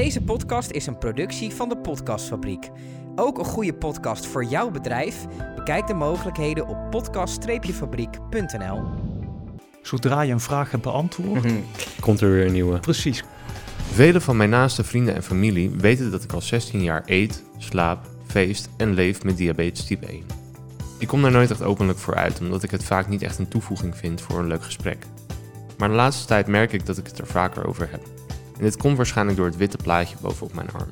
[0.00, 2.68] Deze podcast is een productie van de Podcastfabriek.
[3.16, 5.26] Ook een goede podcast voor jouw bedrijf?
[5.56, 8.82] Bekijk de mogelijkheden op podcast-fabriek.nl.
[9.82, 11.54] Zodra je een vraag hebt beantwoord, Mhm.
[12.00, 12.78] Komt er weer een nieuwe.
[12.78, 13.24] precies.
[13.92, 18.06] Vele van mijn naaste vrienden en familie weten dat ik al 16 jaar eet, slaap,
[18.26, 20.24] feest en leef met diabetes type 1.
[20.98, 23.48] Ik kom daar nooit echt openlijk voor uit, omdat ik het vaak niet echt een
[23.48, 25.06] toevoeging vind voor een leuk gesprek.
[25.78, 28.00] Maar de laatste tijd merk ik dat ik het er vaker over heb.
[28.60, 30.88] En dit komt waarschijnlijk door het witte plaatje bovenop mijn arm.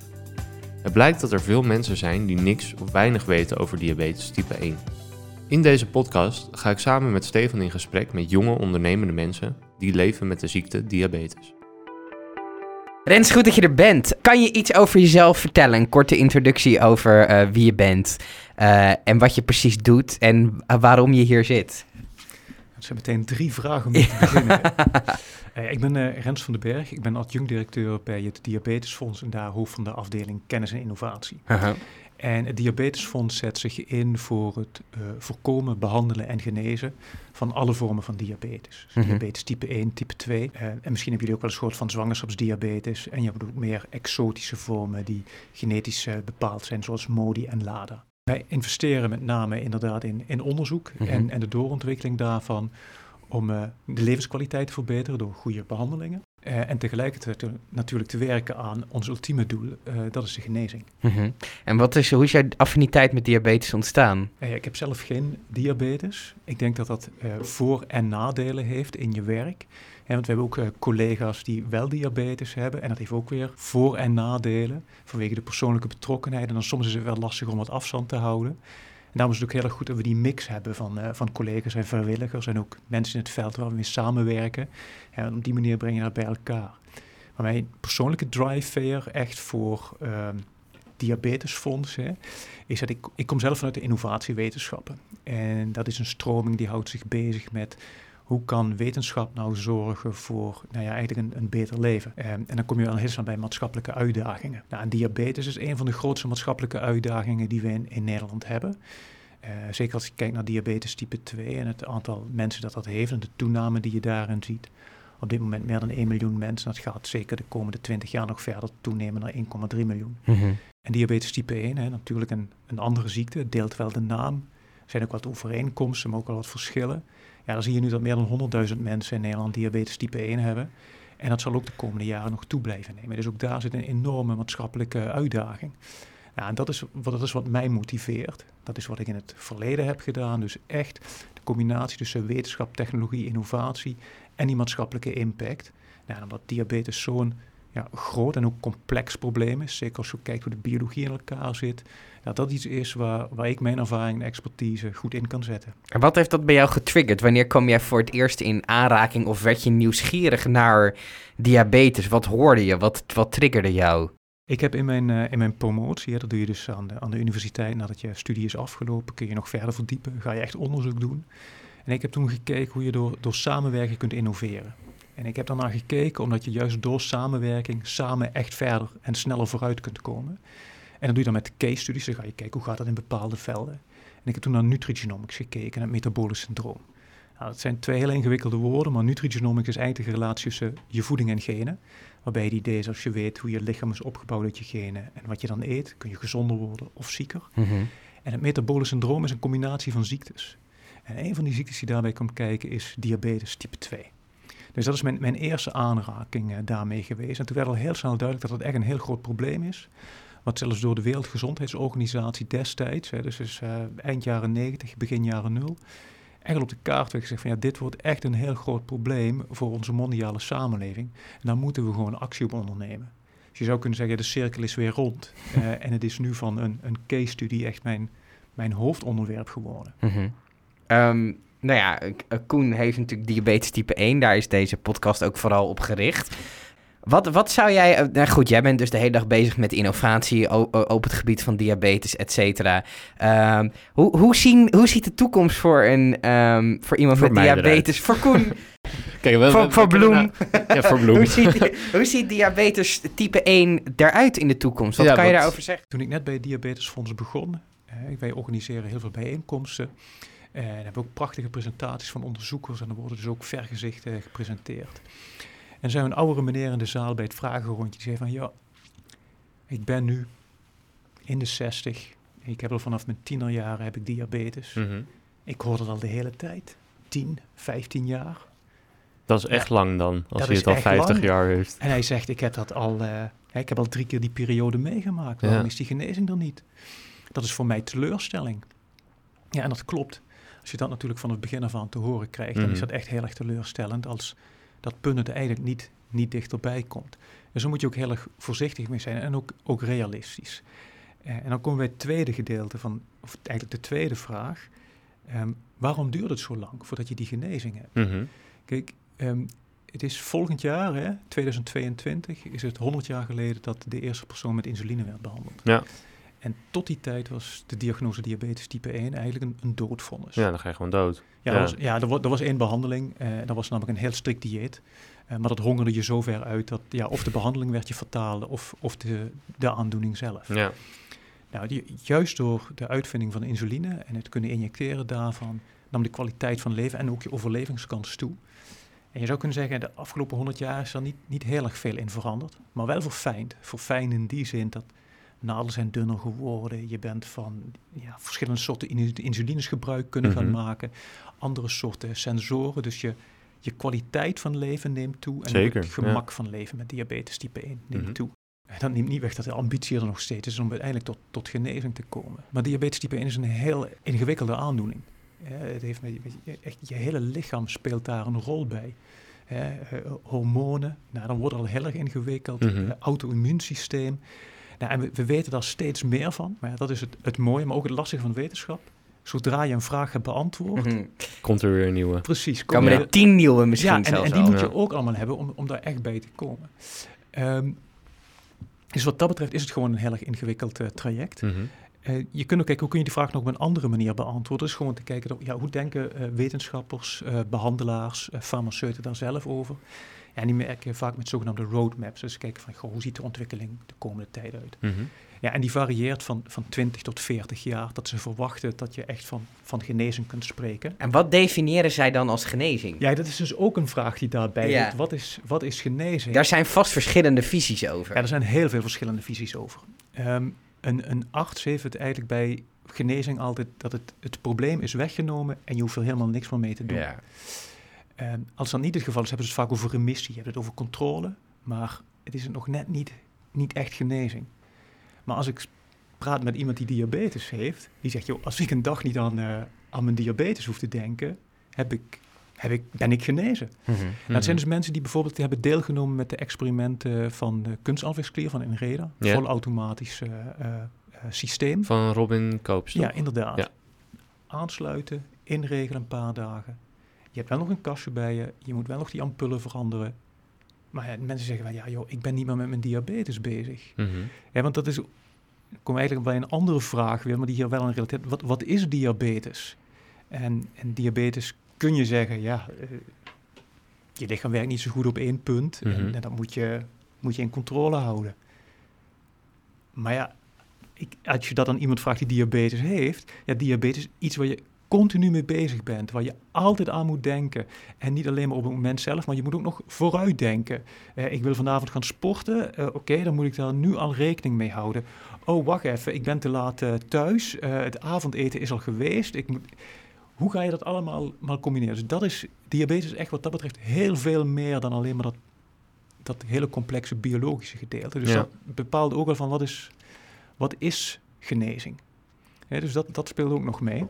[0.82, 4.54] Het blijkt dat er veel mensen zijn die niks of weinig weten over diabetes type
[4.54, 4.78] 1.
[5.48, 9.94] In deze podcast ga ik samen met Stefan in gesprek met jonge ondernemende mensen die
[9.94, 11.54] leven met de ziekte diabetes.
[13.04, 14.14] Rens, goed dat je er bent.
[14.20, 15.80] Kan je iets over jezelf vertellen?
[15.80, 18.16] Een korte introductie over eh, wie je bent
[18.54, 21.84] eh, en wat je precies doet en eh, waarom je hier zit.
[22.78, 24.60] Het zijn meteen drie vragen om te beginnen.
[25.54, 26.92] Eh, ik ben eh, Rens van den Berg.
[26.92, 31.40] Ik ben adjunct-directeur bij het Diabetesfonds en daar hoofd van de afdeling Kennis en Innovatie.
[32.16, 36.94] En het Diabetesfonds zet zich in voor het eh, voorkomen, behandelen en genezen
[37.32, 38.86] van alle vormen van diabetes.
[38.86, 39.06] Dus Mhm.
[39.06, 40.50] Diabetes type 1, type 2.
[40.52, 43.08] Eh, en misschien hebben jullie ook wel eens gehoord van zwangerschapsdiabetes.
[43.08, 48.04] En je hebt ook meer exotische vormen die genetisch bepaald zijn, zoals MODI en LADA.
[48.28, 51.10] Wij investeren met name inderdaad in, in onderzoek Mhm.
[51.10, 52.70] en, en de doorontwikkeling daarvan
[53.28, 56.22] om eh, de levenskwaliteit te verbeteren door goede behandelingen.
[56.42, 60.40] Eh, en tegelijkertijd te- natuurlijk te werken aan ons ultieme doel, eh, dat is de
[60.40, 60.84] genezing.
[61.00, 61.30] Mhm.
[61.64, 64.30] En wat is, hoe is jouw affiniteit met diabetes ontstaan?
[64.38, 66.34] Ik heb zelf geen diabetes.
[66.44, 69.66] Ik denk dat dat voor- en nadelen heeft in je werk.
[70.14, 72.82] Want we hebben ook eh, collega's die wel diabetes hebben.
[72.82, 76.48] En dat heeft ook weer voor- en nadelen vanwege de persoonlijke betrokkenheid.
[76.48, 78.58] En dan soms is het wel lastig om wat afstand te houden.
[79.04, 81.08] En daarom is het ook heel erg goed dat we die mix hebben van, eh,
[81.12, 82.46] van collega's en vrijwilligers.
[82.46, 84.68] En ook mensen in het veld waar we mee samenwerken.
[85.10, 86.70] En op die manier breng je dat bij elkaar.
[87.36, 90.36] Maar mijn persoonlijke drive echt voor ehm
[90.98, 92.10] diabetesfonds hè,
[92.66, 94.98] is dat ik, ik kom zelf vanuit de innovatiewetenschappen.
[95.22, 97.76] En dat is een stroming die houdt zich bezig met
[98.28, 102.12] hoe kan wetenschap nou zorgen voor nou ja, eigenlijk een, een beter leven.
[102.14, 104.64] Ehm, en dan kom je al heel snel bij maatschappelijke uitdagingen.
[104.68, 108.46] Nou, en diabetes is een van de grootste maatschappelijke uitdagingen die we in, in Nederland
[108.46, 108.76] hebben.
[109.40, 112.86] Eh, zeker als je kijkt naar diabetes type 2 en het aantal mensen dat dat
[112.86, 114.70] heeft en de toename die je daarin ziet.
[115.20, 116.68] Op dit moment meer dan 1 miljoen mensen.
[116.68, 120.16] Dat gaat zeker de komende 20 jaar nog verder toenemen naar 1,3 miljoen.
[120.82, 124.44] En diabetes type 1, hè, natuurlijk een, een andere ziekte, deelt wel de naam.
[124.88, 127.04] Zijn ook wat overeenkomsten, maar ook wel wat verschillen.
[127.44, 130.38] Ja, dan zie je nu dat meer dan 100.000 mensen in Nederland diabetes type 1
[130.38, 130.70] hebben.
[131.16, 133.16] En dat zal ook de komende jaren nog toe blijven nemen.
[133.16, 135.72] Dus ook daar zit een enorme maatschappelijke uitdaging.
[136.34, 138.44] En dat is, wat, wat mij motiveert.
[138.62, 140.40] Dat is wat ik in het verleden heb gedaan.
[140.40, 140.98] Dus echt
[141.32, 143.96] de combinatie tussen wetenschap, technologie, innovatie
[144.34, 145.72] en die maatschappelijke impact.
[146.06, 147.34] Nou, omdat diabetes zo'n
[147.70, 149.76] ja, groot en ook complex probleem is.
[149.76, 151.82] Zeker als je kijkt hoe de biologie in elkaar zit.
[152.22, 155.74] Dat dat iets is waar, waar ik mijn ervaring en expertise goed in kan zetten.
[155.86, 157.20] En wat heeft dat bij jou getriggerd?
[157.20, 160.94] Wanneer kwam jij voor het eerst in aanraking of werd je nieuwsgierig naar
[161.36, 162.08] diabetes?
[162.08, 162.78] Wat hoorde je?
[162.78, 164.10] Wat, wat triggerde jou?
[164.44, 167.00] Ik heb in mijn, eh, in mijn promotie, hè, dat doe je dus aan de,
[167.00, 170.40] aan de universiteit nadat je studie is afgelopen, kun je nog verder verdiepen, ga je
[170.40, 171.24] echt onderzoek doen.
[171.84, 174.74] En ik heb toen gekeken hoe je door, door samenwerking kunt innoveren.
[175.18, 179.46] En ik heb daarna gekeken omdat je juist door samenwerking samen echt verder en sneller
[179.46, 180.38] vooruit kunt komen.
[180.98, 182.86] En dat doe je dan met case studies, dan ga je kijken hoe gaat dat
[182.86, 183.80] in bepaalde velden.
[184.14, 186.80] En ik heb toen naar nutrigenomics gekeken en het metabolisch syndroom.
[187.38, 191.02] Nou, dat zijn twee heel ingewikkelde woorden, maar nutrigenomics is eigenlijk de relatie tussen je
[191.02, 191.78] voeding en genen.
[192.22, 195.10] Waarbij het idee is als je weet hoe je lichaam is opgebouwd uit je genen
[195.14, 197.42] en wat je dan eet, kun je gezonder worden of zieker.
[198.22, 200.58] En het metabolisch syndroom is een combinatie van ziektes.
[201.02, 204.10] En een van die ziektes die daarbij komt kijken is diabetes type 2.
[204.78, 207.38] Dus dat is mijn, mijn eerste aanraking eh, daarmee geweest.
[207.38, 209.88] En toen werd al heel snel duidelijk dat het echt een heel groot probleem is.
[210.42, 215.52] Wat zelfs door de Wereldgezondheidsorganisatie destijds, hè, dus, dus eh, eind jaren 90, begin jaren
[215.52, 215.76] 0,
[216.42, 219.44] echt op de kaart werd gezegd van ja, dit wordt echt een heel groot probleem
[219.50, 221.08] voor onze mondiale samenleving.
[221.14, 223.12] En daar moeten we gewoon actie op ondernemen.
[223.50, 225.32] Dus je zou kunnen zeggen, de cirkel is weer rond.
[225.54, 228.10] Eh, en het is nu van een, een case study echt mijn,
[228.54, 229.94] mijn hoofdonderwerp geworden.
[230.86, 234.18] Ehm, nou ja, eh, Koen heeft natuurlijk diabetes type 1.
[234.18, 236.36] Daar is deze podcast ook vooral op gericht.
[237.00, 237.96] Wat, wat zou jij...
[237.96, 240.50] eh, nou goed, jij bent dus de hele dag bezig met innovatie
[240.88, 242.84] op het gebied van diabetes, et cetera.
[243.16, 247.42] Ehm, hoe, hoe, zien, hoe ziet de toekomst voor, een, ehm, voor iemand Voor met
[247.42, 248.00] diabetes?
[248.00, 248.52] Voor Koen,
[249.20, 250.30] Kijk, we, voor, we- voor we- Bloem.
[250.68, 251.16] Ja, voor Bloem.
[251.16, 254.96] hoe, ziet, hoe ziet diabetes type 1 eruit in de toekomst?
[254.98, 255.88] Wat Ja, kan je daarover zeggen?
[255.88, 259.90] Toen ik net bij het Diabetesfonds begon, eh, wij organiseren heel veel bijeenkomsten.
[260.50, 265.00] Eh, en hebben ook prachtige presentaties van onderzoekers en er worden dus ook vergezichten gepresenteerd.
[265.70, 268.30] En er zijn een oudere meneer in de zaal bij het vragenrondje die zei van
[268.32, 268.50] ja,
[269.66, 270.26] Ik ben nu
[271.24, 272.12] in de 60.
[272.40, 274.72] Ik heb al vanaf mijn tienerjaren heb ik diabetes.
[274.74, 275.00] Mhm.
[275.44, 276.76] Ik hoor het al de hele tijd.
[277.08, 278.36] 10, 15 jaar.
[279.24, 281.24] Dat is echt lang dan, als Dat hij het al echt 50 lang.
[281.24, 281.76] jaar heeft.
[281.78, 284.78] En hij zegt, ik heb dat al, eh, ik heb al drie keer die periode
[284.78, 285.40] meegemaakt.
[285.40, 285.66] Waarom Ja.
[285.66, 286.62] is die genezing er niet?
[287.32, 288.64] Dat is voor mij teleurstelling.
[289.50, 290.22] Ja, en dat klopt.
[290.68, 292.80] Als je dat natuurlijk van het begin af aan te horen krijgt, dan is Mhm.
[292.80, 294.36] dat echt heel erg teleurstellend als
[294.80, 297.16] dat punt er eigenlijk niet, niet dichterbij komt.
[297.52, 300.62] Dus daar moet je ook heel erg voorzichtig mee zijn en ook, ook realistisch.
[301.22, 304.68] Eh, en dan komen wij het tweede gedeelte van, of eigenlijk de tweede vraag.
[305.26, 307.94] Ehm, waarom duurt het zo lang voordat je die genezing hebt?
[308.08, 308.24] Mhm.
[308.64, 309.40] Kijk, ehm,
[309.90, 314.54] het is volgend jaar, hè, 2022, is het 100 jaar geleden dat de eerste persoon
[314.54, 315.60] met insuline werd behandeld.
[315.64, 315.82] Ja.
[316.38, 320.34] En tot die tijd was de diagnose diabetes type 1 eigenlijk een, een doodvonnis.
[320.34, 321.22] Ja, dan ga je gewoon dood.
[321.42, 321.56] Ja, Ja.
[321.56, 323.14] Er, was, ja er, er was één behandeling.
[323.18, 324.82] eh dat was namelijk een heel strikt dieet.
[325.26, 327.94] Eh, maar dat hongerde je zo ver uit dat ja, of de behandeling werd je
[327.94, 330.54] fataal of, of de, de aandoening zelf.
[330.54, 330.72] Ja.
[331.50, 336.08] Nou, die, juist door de uitvinding van insuline en het kunnen injecteren daarvan, nam de
[336.08, 338.32] kwaliteit van leven en ook je overlevingskans toe.
[339.12, 341.76] En je zou kunnen zeggen, de afgelopen 100 jaar is er niet, niet heel erg
[341.78, 343.56] veel in veranderd, maar wel verfijnd.
[343.60, 344.84] Verfijnd in die zin dat
[345.40, 347.62] naden zijn dunner geworden, je bent van
[347.92, 350.52] ja, verschillende soorten in- insulines gebruik kunnen gaan Mhm.
[350.52, 350.90] maken,
[351.38, 353.14] andere soorten sensoren, dus je,
[353.60, 357.60] je kwaliteit van leven neemt toe en Zeker, het gemak van leven met diabetes type
[357.66, 358.12] 1 neemt Mhm.
[358.12, 358.28] toe.
[358.66, 361.18] En Dat neemt niet weg dat de ambitie er nog steeds is om uiteindelijk tot,
[361.30, 362.44] tot genezing te komen.
[362.50, 365.00] Maar diabetes type 1 is een heel ingewikkelde aandoening.
[365.48, 366.12] Ja, het heeft met,
[366.60, 368.94] echt, je hele lichaam speelt daar een rol bij.
[369.44, 372.64] Hè, eh, hormonen, nou, dan wordt het al heel erg ingewikkeld.
[372.64, 374.20] Eh, auto-immuunsysteem.
[374.78, 376.56] Nou, en we, we weten daar steeds meer van.
[376.60, 378.80] Maar ja, dat is het, het mooie, maar ook het lastige van wetenschap.
[379.22, 381.02] Zodra je een vraag hebt beantwoord, Mhm.
[381.40, 382.20] Komt er weer een nieuwe.
[382.20, 384.50] precies, je- er tien nieuwe misschien ja, en, zelfs en die al.
[384.50, 384.72] moet je Ja.
[384.72, 386.70] ook allemaal hebben om, om daar echt bij te komen.
[387.30, 387.70] Ehm,
[388.86, 391.42] dus wat dat betreft is het gewoon een heel erg ingewikkeld eh, traject.
[391.42, 391.52] Mhm.
[392.00, 394.14] Eh, je kunt ook kijken, hoe kun je die vraag nog op een andere manier
[394.14, 394.66] beantwoorden?
[394.66, 399.46] Dus gewoon te kijken, ja, hoe denken eh, wetenschappers, eh, behandelaars, eh, farmaceuten daar zelf
[399.46, 399.74] over?
[400.34, 402.20] Ja, en die merken vaak met zogenaamde roadmaps.
[402.20, 404.76] Dus kijken van, goh, hoe ziet de ontwikkeling de komende tijd uit?
[404.80, 405.02] Mhm.
[405.40, 409.04] Ja, en die varieert van, van 20 tot 40 jaar, dat ze verwachten dat je
[409.04, 410.94] echt van, van genezing kunt spreken.
[410.98, 412.96] En wat definiëren zij dan als genezing?
[412.98, 414.92] Ja, dat is dus ook een vraag die daarbij Ja.
[414.96, 416.34] Wat is, wat is genezing?
[416.34, 418.14] Daar zijn vast verschillende visies over.
[418.14, 419.80] Ja, er zijn heel veel verschillende visies over.
[420.12, 420.48] Ehm,
[420.80, 425.58] een, een arts heeft het eigenlijk bij genezing altijd dat het, het probleem is weggenomen
[425.64, 426.98] en je hoeft er helemaal niks meer mee te doen.
[426.98, 427.20] Ja.
[428.18, 430.46] Ehm, als dat niet het geval is, hebben ze het vaak over remissie, je hebt
[430.46, 433.12] het over controle, maar het is nog net niet,
[433.50, 434.44] niet echt genezing.
[435.24, 435.66] Maar als ik
[436.18, 439.38] praat met iemand die diabetes heeft, die zegt, joh, als ik een dag niet aan,
[439.38, 441.38] eh, aan mijn diabetes hoef te denken,
[441.70, 442.20] heb ik,
[442.54, 443.70] heb ik, ben ik genezen.
[443.84, 443.98] Mhm.
[444.02, 448.50] Nou, het zijn dus mensen die bijvoorbeeld hebben deelgenomen met de experimenten van de kunstalvechtklier
[448.50, 449.10] van Inreda.
[449.20, 450.82] Volautomatisch eh, eh,
[451.28, 451.84] systeem.
[451.84, 453.02] Van Robin Koopstok.
[453.02, 453.58] Ja, inderdaad.
[453.58, 453.68] Ja.
[454.46, 456.78] Aansluiten, inregelen een paar dagen.
[457.38, 458.52] Je hebt wel nog een kastje bij je.
[458.58, 460.14] Je moet wel nog die ampullen veranderen.
[460.90, 463.92] Maar ja, mensen zeggen van, ja joh, ik ben niet meer met mijn diabetes bezig.
[463.96, 464.08] Mhm.
[464.52, 464.96] Ja, want dat is,
[465.82, 468.28] we eigenlijk bij een andere vraag weer, maar die hier wel een relateert.
[468.28, 469.76] Wat, wat is diabetes?
[470.28, 472.88] En, en diabetes kun je zeggen, ja, eh,
[474.12, 475.80] je lichaam werkt niet zo goed op één punt.
[475.84, 475.94] Mhm.
[475.94, 476.80] en, en dat moet je,
[477.20, 478.34] moet je in controle houden.
[479.92, 480.34] Maar ja,
[480.94, 484.46] ik, als je dat aan iemand vraagt die diabetes heeft, ja, diabetes is iets waar
[484.46, 487.66] je continu mee bezig bent, waar je altijd aan moet denken.
[487.98, 490.82] En niet alleen maar op het moment zelf, maar je moet ook nog vooruit denken.
[491.14, 494.56] Eh, ik wil vanavond gaan sporten, eh, oké, dan moet ik daar nu al rekening
[494.56, 495.04] mee houden.
[495.44, 499.34] Oh, wacht even, ik ben te laat eh, thuis, het avondeten is al geweest.
[499.34, 499.64] Ik moet...
[500.34, 501.94] Hoe ga je dat allemaal maar combineren?
[501.94, 505.24] Dus dat is, diabetes is echt wat dat betreft heel veel meer dan alleen maar
[505.24, 505.36] dat,
[506.22, 508.18] dat hele complexe biologische gedeelte.
[508.18, 508.34] Dus Ja.
[508.36, 509.90] dat bepaalt ook wel van wat is,
[510.56, 511.96] wat is genezing.
[512.68, 514.06] Dus dat, dat speelt ook nog mee.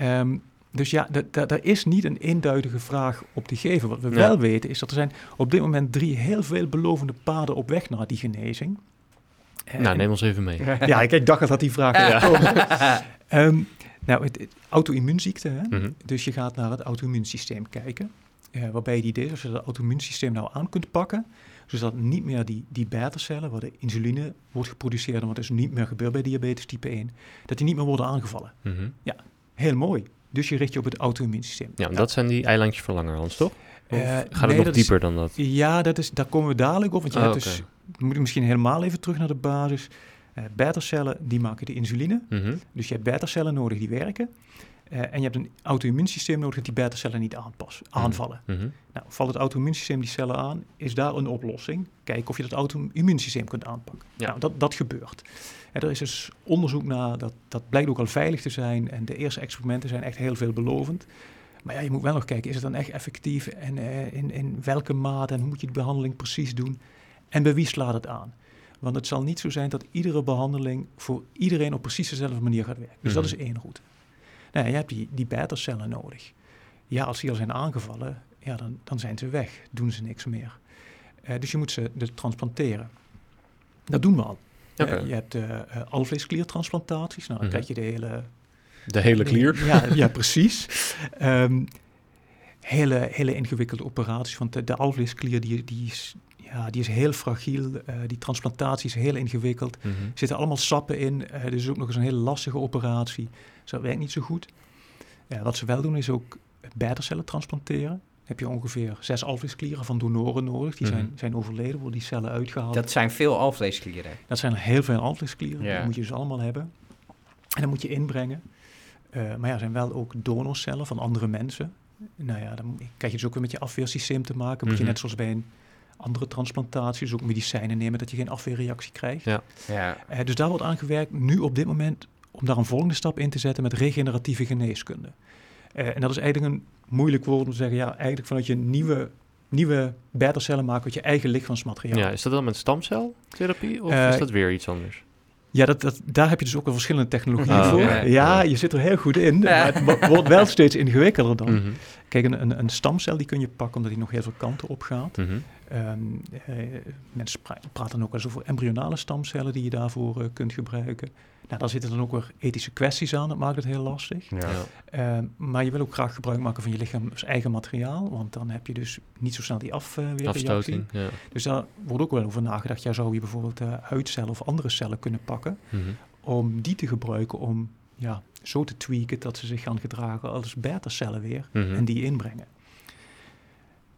[0.00, 0.36] Ehm,
[0.72, 3.88] dus ja, daar is niet een eenduidige vraag op te geven.
[3.88, 4.14] Wat we Ja.
[4.16, 7.90] wel weten is dat er zijn op dit moment drie heel veelbelovende paden op weg
[7.90, 8.78] naar die genezing.
[9.64, 10.58] Eh, Nou, neem ons even mee.
[10.86, 12.18] ja, ik, ik dacht dat die vraag Ja.
[12.20, 12.54] komen.
[13.28, 13.58] Ehm,
[14.04, 15.62] nou, het, het auto-immuunziekte, hè?
[15.78, 15.90] Mhm.
[16.04, 18.10] dus je gaat naar het auto-immuunsysteem kijken.
[18.50, 21.26] eh, waarbij het idee is, als je dat auto-immuunsysteem nou aan kunt pakken,
[21.66, 25.72] zodat niet meer die, die beta-cellen, waar de insuline wordt geproduceerd en wat dus niet
[25.72, 27.10] meer gebeurt bij diabetes type 1,
[27.46, 28.52] dat die niet meer worden aangevallen.
[28.62, 28.88] Mhm.
[29.60, 30.04] Heel mooi.
[30.30, 31.72] Dus je richt je op het auto-immuunsysteem.
[31.76, 33.52] Ja, dat zijn die eilandjes van Langerhans, toch?
[33.90, 35.32] Of Eh, gaat het nog is- dieper dan dat?
[35.34, 37.00] Ja, dat is, daar komen we dadelijk op.
[37.02, 39.88] Want je Oh, hebt dus, we moeten misschien helemaal even terug naar de basis.
[40.34, 42.22] Eh beta-cellen, die maken de insuline.
[42.28, 42.54] Mhm.
[42.72, 44.28] Dus je hebt beta-cellen nodig die werken.
[44.88, 48.40] Eh, en je hebt een auto-immuunsysteem nodig dat die beta-cellen niet aanpassen, aanvallen.
[48.46, 48.68] Mhm.
[48.92, 51.88] Nou, valt het auto-immuunsysteem die cellen aan, is daar een oplossing.
[52.04, 54.08] Kijken of je dat auto-immuunsysteem kunt aanpakken.
[54.16, 54.26] Ja.
[54.26, 55.22] Nou, dat, dat gebeurt.
[55.72, 58.90] En er is dus onderzoek naar, dat, dat blijkt ook al veilig te zijn.
[58.90, 61.06] En de eerste experimenten zijn echt heel veelbelovend.
[61.62, 63.46] Maar ja, je moet wel nog kijken, is het dan echt effectief?
[63.46, 66.78] En eh, in, in welke mate en hoe moet je de behandeling precies doen?
[67.28, 68.34] En bij wie slaat het aan?
[68.78, 72.64] Want het zal niet zo zijn dat iedere behandeling voor iedereen op precies dezelfde manier
[72.64, 72.96] gaat werken.
[73.00, 73.34] Dus dat Mhm.
[73.34, 73.80] is één route.
[74.52, 76.32] Nou, je hebt die, die beta-cellen nodig.
[76.86, 79.60] Ja, als die al zijn aangevallen, ja, dan, dan zijn ze weg.
[79.70, 80.58] Doen ze niks meer.
[81.22, 82.90] Eh, dus je moet ze dus transplanteren.
[83.84, 84.38] Dat doen we al.
[84.88, 87.26] Eh, je hebt eh, alvleeskliertransplantaties.
[87.26, 87.56] Nou, dan Mhm.
[87.58, 88.22] krijg je de hele...
[88.86, 89.64] De hele klier.
[89.66, 90.66] Ja, ja precies.
[91.18, 91.64] Ehm,
[92.60, 94.38] hele, hele ingewikkelde operaties.
[94.38, 97.70] Want de, de alvleesklier die, die, is, ja, die is heel fragiel.
[98.06, 99.76] Die transplantatie is heel ingewikkeld.
[99.78, 99.88] Mhm.
[99.88, 101.28] Er zitten allemaal sappen in.
[101.30, 103.28] eh dus ook nog eens een hele lastige operatie.
[103.62, 104.46] Dus dat werkt niet zo goed.
[105.42, 106.38] Wat ze wel doen is ook
[106.76, 108.02] beta-cellen transplanteren.
[108.30, 110.76] Heb je ongeveer zes alvleesklieren van donoren nodig.
[110.76, 111.16] Die zijn, Mhm.
[111.18, 112.74] zijn overleden, worden die cellen uitgehaald.
[112.74, 114.10] Dat zijn veel alvleesklieren.
[114.26, 115.62] Dat zijn heel veel alvleesklieren.
[115.64, 115.76] Ja.
[115.76, 116.72] Die moet je dus allemaal hebben.
[117.54, 118.42] En dan moet je inbrengen.
[119.10, 121.72] Eh, maar ja, er zijn wel ook donorcellen van andere mensen.
[122.16, 124.66] Nou ja, dan krijg je dus ook weer met je afweersysteem te maken.
[124.66, 124.90] Moet je Mhm.
[124.92, 125.44] net zoals bij een
[125.96, 129.24] andere transplantatie, dus ook medicijnen nemen dat je geen afweerreactie krijgt.
[129.24, 129.42] Ja.
[129.68, 129.96] Ja.
[130.08, 133.18] Eh, dus daar wordt aan gewerkt, nu op dit moment, om daar een volgende stap
[133.18, 135.08] in te zetten met regeneratieve geneeskunde.
[135.72, 138.56] Eh, en dat is eigenlijk een moeilijk woord om te zeggen, ja, eigenlijk vanuit je
[138.56, 139.08] nieuwe,
[139.48, 141.98] nieuwe beta-cellen maken uit je eigen lichaamsmateriaal.
[141.98, 145.02] Ja, is dat dan met stamceltherapie of Eh, is dat weer iets anders?
[145.52, 147.80] Ja, dat, dat, daar heb je dus ook wel verschillende technologieën Oh, voor.
[147.80, 148.00] ja.
[148.02, 151.54] Ja, je zit er heel goed in, maar het wo- wordt wel steeds ingewikkelder dan.
[151.54, 151.70] Mhm.
[152.08, 154.68] Kijk, een, een, een stamcel die kun je pakken omdat die nog heel veel kanten
[154.68, 155.16] op gaat.
[155.16, 155.28] Mhm.
[155.68, 155.98] Ehm,
[156.46, 156.54] eh,
[157.12, 161.08] mensen pra- praten ook wel eens over embryonale stamcellen die je daarvoor kunt gebruiken.
[161.50, 164.30] Nou, daar zitten dan ook weer ethische kwesties aan, dat maakt het heel lastig.
[164.30, 164.38] Ja.
[164.84, 168.50] Ehm, maar je wil ook graag gebruik maken van je lichaams eigen materiaal, want dan
[168.50, 170.28] heb je dus niet zo snel die afweerreactie.
[170.28, 170.84] Afstoting.
[170.90, 171.08] Ja.
[171.32, 172.82] Dus daar wordt ook wel over nagedacht.
[172.82, 175.82] Ja, zou je bijvoorbeeld eh, huidcellen of andere cellen kunnen pakken Mhm.
[176.20, 180.54] om die te gebruiken om ja, zo te tweaken dat ze zich gaan gedragen als
[180.54, 181.74] beta-cellen weer Mhm.
[181.74, 182.46] en die inbrengen.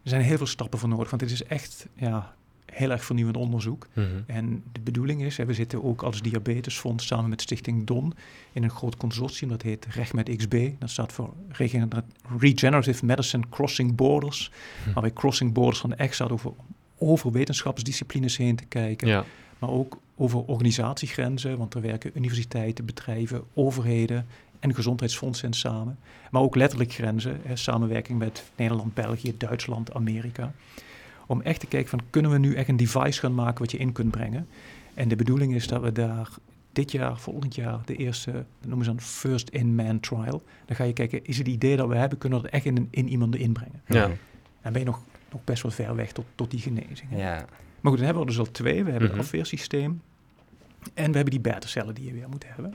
[0.02, 2.34] Er zijn heel veel stappen voor nodig, want dit is echt ja,
[2.72, 3.86] heel erg vernieuwend onderzoek.
[3.92, 4.06] Mhm.
[4.26, 8.14] En de bedoeling is, hè, we zitten ook als Diabetesfonds samen met Stichting DON
[8.52, 10.68] in een groot consortium, dat heet Recht met XB.
[10.78, 12.04] Dat staat voor Regener-
[12.38, 14.50] Regenerative Medicine Crossing Borders.
[14.84, 14.92] Hm.
[14.92, 16.52] Waarbij Crossing Borders van echt staat over,
[16.98, 19.24] over wetenschapsdisciplines heen te kijken Ja.
[19.58, 24.26] maar ook over organisatiegrenzen, want er werken universiteiten, bedrijven, overheden
[24.60, 25.98] en gezondheidsfondsen samen.
[26.30, 30.52] Maar ook letterlijk grenzen, hè, samenwerking met Nederland, België, Duitsland, Amerika.
[31.32, 33.78] Om echt te kijken van, kunnen we nu echt een device gaan maken wat je
[33.78, 34.48] in kunt brengen?
[34.94, 36.28] En de bedoeling is dat we daar
[36.72, 40.42] dit jaar, volgend jaar, de eerste, dat noemen ze dan first in man trial.
[40.66, 42.88] Dan ga je kijken, is het idee dat we hebben, kunnen we dat echt in,
[42.90, 43.82] in iemand inbrengen?
[43.86, 44.10] Ja.
[44.62, 47.10] Dan ben je nog, nog best wel ver weg tot, tot die genezing.
[47.10, 47.16] hè.
[47.18, 47.34] Ja.
[47.80, 48.84] Maar goed, dan hebben we er dus al twee.
[48.84, 49.16] We hebben Mhm.
[49.18, 50.02] het afweersysteem
[50.94, 52.74] en we hebben die beta-cellen die je weer moet hebben.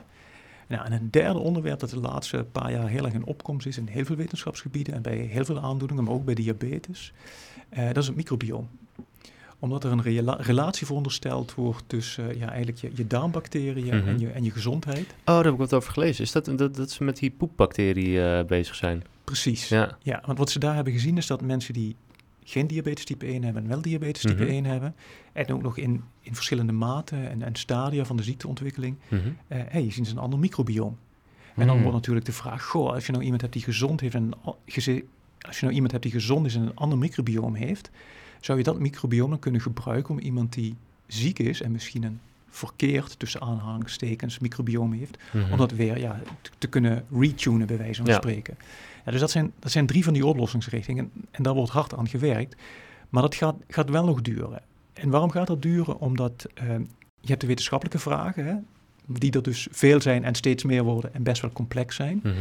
[0.68, 3.78] Nou, en een derde onderwerp dat de laatste paar jaar heel erg in opkomst is
[3.78, 7.12] in heel veel wetenschapsgebieden en bij heel veel aandoeningen, maar ook bij diabetes,
[7.68, 8.68] eh, dat is het microbioom.
[9.58, 14.08] Omdat er een rela- relatie verondersteld wordt tussen eh, ja, eigenlijk je, je darmbacteriën Mhm.
[14.08, 15.06] en, je, en je gezondheid.
[15.08, 16.24] Oh, daar heb ik wat over gelezen.
[16.24, 19.02] Is dat dat, dat ze met die poepbacterie eh, bezig zijn?
[19.24, 19.68] Precies.
[19.68, 19.96] Ja.
[20.02, 21.96] Ja, want wat ze daar hebben gezien is dat mensen die
[22.50, 24.52] geen diabetes type 1 hebben en wel diabetes type Mhm.
[24.52, 24.94] 1 hebben,
[25.32, 29.28] en ook nog in, in verschillende maten en, en stadia van de ziekteontwikkeling, Mhm.
[29.48, 30.98] eh hey, je ziet ze een ander microbioom.
[31.56, 31.82] En dan Mm.
[31.82, 34.74] wordt natuurlijk de vraag, goh, als je nou iemand hebt die gezond heeft en als
[34.84, 35.04] je
[35.60, 37.90] nou iemand hebt die gezond is en een ander microbioom heeft,
[38.40, 40.74] zou je dat microbioom dan kunnen gebruiken om iemand die
[41.06, 45.52] ziek is en misschien een verkeerd tussen aanhalingstekens microbioom heeft, Mhm.
[45.52, 48.16] om dat weer ja, te, te kunnen retunen, bij wijze van Ja.
[48.16, 48.56] spreken.
[49.04, 51.10] Ja, dus dat zijn, dat zijn drie van die oplossingsrichtingen.
[51.14, 52.56] En, en daar wordt hard aan gewerkt.
[53.08, 54.62] Maar dat gaat, gaat wel nog duren.
[54.92, 55.98] En waarom gaat dat duren?
[56.00, 56.66] Omdat eh,
[57.20, 58.54] je hebt de wetenschappelijke vragen, hè,
[59.06, 62.20] die er dus veel zijn en steeds meer worden en best wel complex zijn.
[62.22, 62.34] Mhm.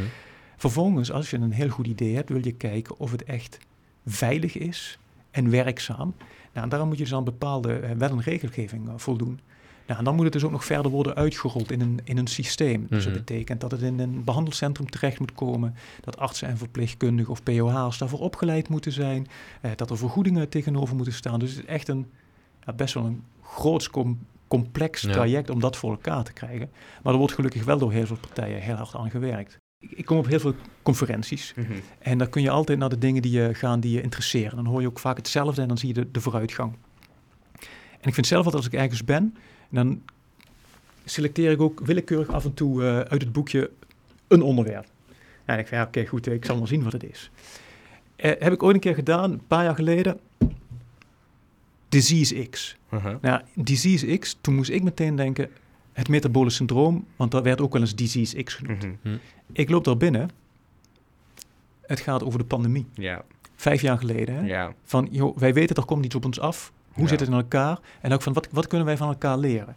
[0.58, 3.58] Vervolgens, als je een heel goed idee hebt, wil je kijken of het echt
[4.06, 5.00] veilig is
[5.32, 6.14] en werkzaam.
[6.54, 9.40] Nou, en daarom moet je dus aan bepaalde eh, wel een regelgeving eh, voldoen.
[9.88, 12.28] Nou, en dan moet het dus ook nog verder worden uitgerold in een, in een
[12.28, 12.86] systeem.
[12.90, 13.24] Dus dat Mhm.
[13.24, 17.98] betekent dat het in een behandelcentrum terecht moet komen, dat artsen en verpleegkundigen of POH's
[17.98, 19.28] daarvoor opgeleid moeten zijn,
[19.62, 21.40] eh, dat er vergoedingen tegenover moeten staan.
[21.40, 22.06] Dus het is echt een,
[22.66, 25.12] ja, best wel een groots com- complex Ja.
[25.12, 26.70] traject om dat voor elkaar te krijgen.
[27.04, 29.58] Maar er wordt gelukkig wel door heel veel partijen heel hard aan gewerkt.
[29.90, 30.54] Ik, kom op heel veel
[30.84, 31.72] conferenties Mhm.
[32.00, 34.56] en dan kun je altijd naar de dingen die je gaan die je interesseren.
[34.56, 36.74] Dan hoor je ook vaak hetzelfde en dan zie je de, de vooruitgang.
[38.02, 39.36] En ik vind zelf altijd als ik ergens ben,
[39.70, 40.02] dan
[41.06, 43.72] selecteer ik ook willekeurig af en toe eh, uit het boekje
[44.28, 44.86] een onderwerp.
[45.48, 47.32] Ja, ik van, ja, oké, goed, ik zal wel zien wat het is.
[48.16, 50.20] Eh, heb ik ooit een keer gedaan, een paar jaar geleden.
[51.90, 52.78] Disease X.
[52.90, 53.18] Mhm.
[53.22, 55.50] Nou, Disease X, toen moest ik meteen denken,
[55.94, 58.84] het metabole syndroom, want dat werd ook wel eens Disease X genoemd.
[58.84, 59.16] Mhm.
[59.52, 60.30] Ik loop daar binnen.
[61.82, 62.86] Het gaat over de pandemie.
[62.94, 63.24] Ja,
[63.56, 64.36] Vijf jaar geleden.
[64.36, 64.46] Hè?
[64.46, 64.74] ja.
[64.84, 66.72] Van, joh, wij weten, er komt iets op ons af.
[66.98, 67.10] Hoe Ja.
[67.10, 67.80] zit het in elkaar?
[68.02, 69.76] En ook van, wat, wat kunnen wij van elkaar leren?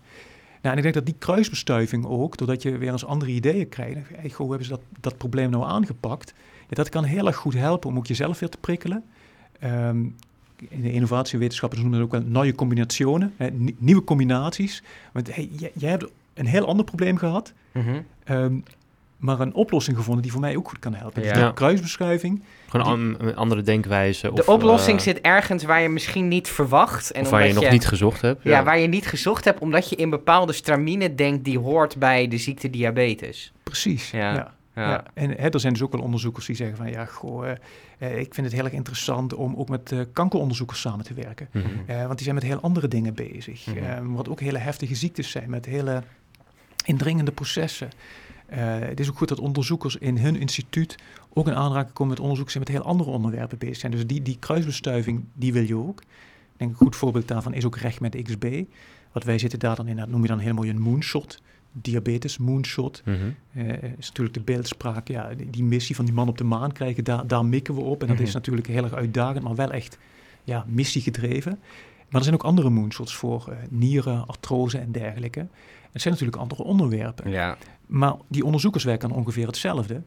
[0.63, 3.97] Nou, en ik denk dat die kruisbestuiving ook, doordat je weer eens andere ideeën krijgt.
[4.17, 6.35] Hey, goh, hoe hebben ze dat, dat probleem nou aangepakt?
[6.69, 9.05] Ja, dat kan heel erg goed helpen om ook jezelf weer te prikkelen.
[9.61, 9.99] Ehm,
[10.69, 12.55] in de innovatiewetenschappers noemen dat ook wel nieuwe
[13.53, 14.83] nie- nieuwe combinaties.
[15.13, 18.01] Want hey, jij, jij hebt een heel ander probleem gehad, Mhm.
[18.25, 18.55] ehm,
[19.21, 21.23] maar een oplossing gevonden die voor mij ook goed kan helpen.
[21.23, 21.45] Dus Ja.
[21.45, 24.31] die kruisbestuiving, Gewoon een, een andere denkwijze.
[24.35, 27.11] De of, oplossing eh, zit ergens waar je misschien niet verwacht.
[27.11, 28.43] En of waar je nog niet gezocht hebt.
[28.43, 32.29] Ja, waar je niet gezocht hebt, omdat je in bepaalde stramine denkt die hoort bij
[32.29, 33.53] de ziekte diabetes.
[33.63, 34.11] precies.
[34.11, 34.35] Ja.
[34.35, 34.55] ja.
[34.75, 34.91] Ja.
[34.91, 37.57] Ja, en hè, er zijn dus ook wel onderzoekers die zeggen van ja, goh, eh,
[37.99, 41.49] eh, ik vind het heel erg interessant om ook met eh, kankeronderzoekers samen te werken.
[41.53, 41.67] Mhm.
[41.87, 43.67] Eh, want die zijn met heel andere dingen bezig.
[43.75, 46.03] Eh, wat ook hele heftige ziektes zijn, met hele
[46.85, 47.89] indringende processen.
[48.51, 50.97] Eh, het is ook goed dat onderzoekers in hun instituut
[51.33, 53.93] ook in aanraking komen met onderzoek zijn met heel andere onderwerpen bezig zijn.
[53.93, 56.01] Dus die, die kruisbestuiving, die wil je ook.
[56.01, 58.63] Ik denk een goed voorbeeld daarvan is ook recht met XB.
[59.13, 61.43] Wat wij zitten daar dan in, dat noem je dan heel mooi een moonshot.
[61.73, 63.03] Diabetes moonshot.
[63.05, 63.17] Mhm.
[63.53, 66.73] Eh, is natuurlijk de beeldspraak, ja, die, die missie van die man op de maan
[66.73, 68.01] krijgen, daar, daar mikken we op.
[68.01, 68.27] En dat Mhm.
[68.27, 69.99] is natuurlijk heel erg uitdagend, maar wel echt
[70.45, 71.59] ja, missiegedreven.
[72.09, 75.47] Maar er zijn ook andere moonshots voor eh, nieren, artrose en dergelijke.
[75.93, 77.31] Het zijn natuurlijk andere onderwerpen.
[77.31, 77.57] Ja.
[77.87, 80.03] Maar die onderzoekers werken aan ongeveer hetzelfde.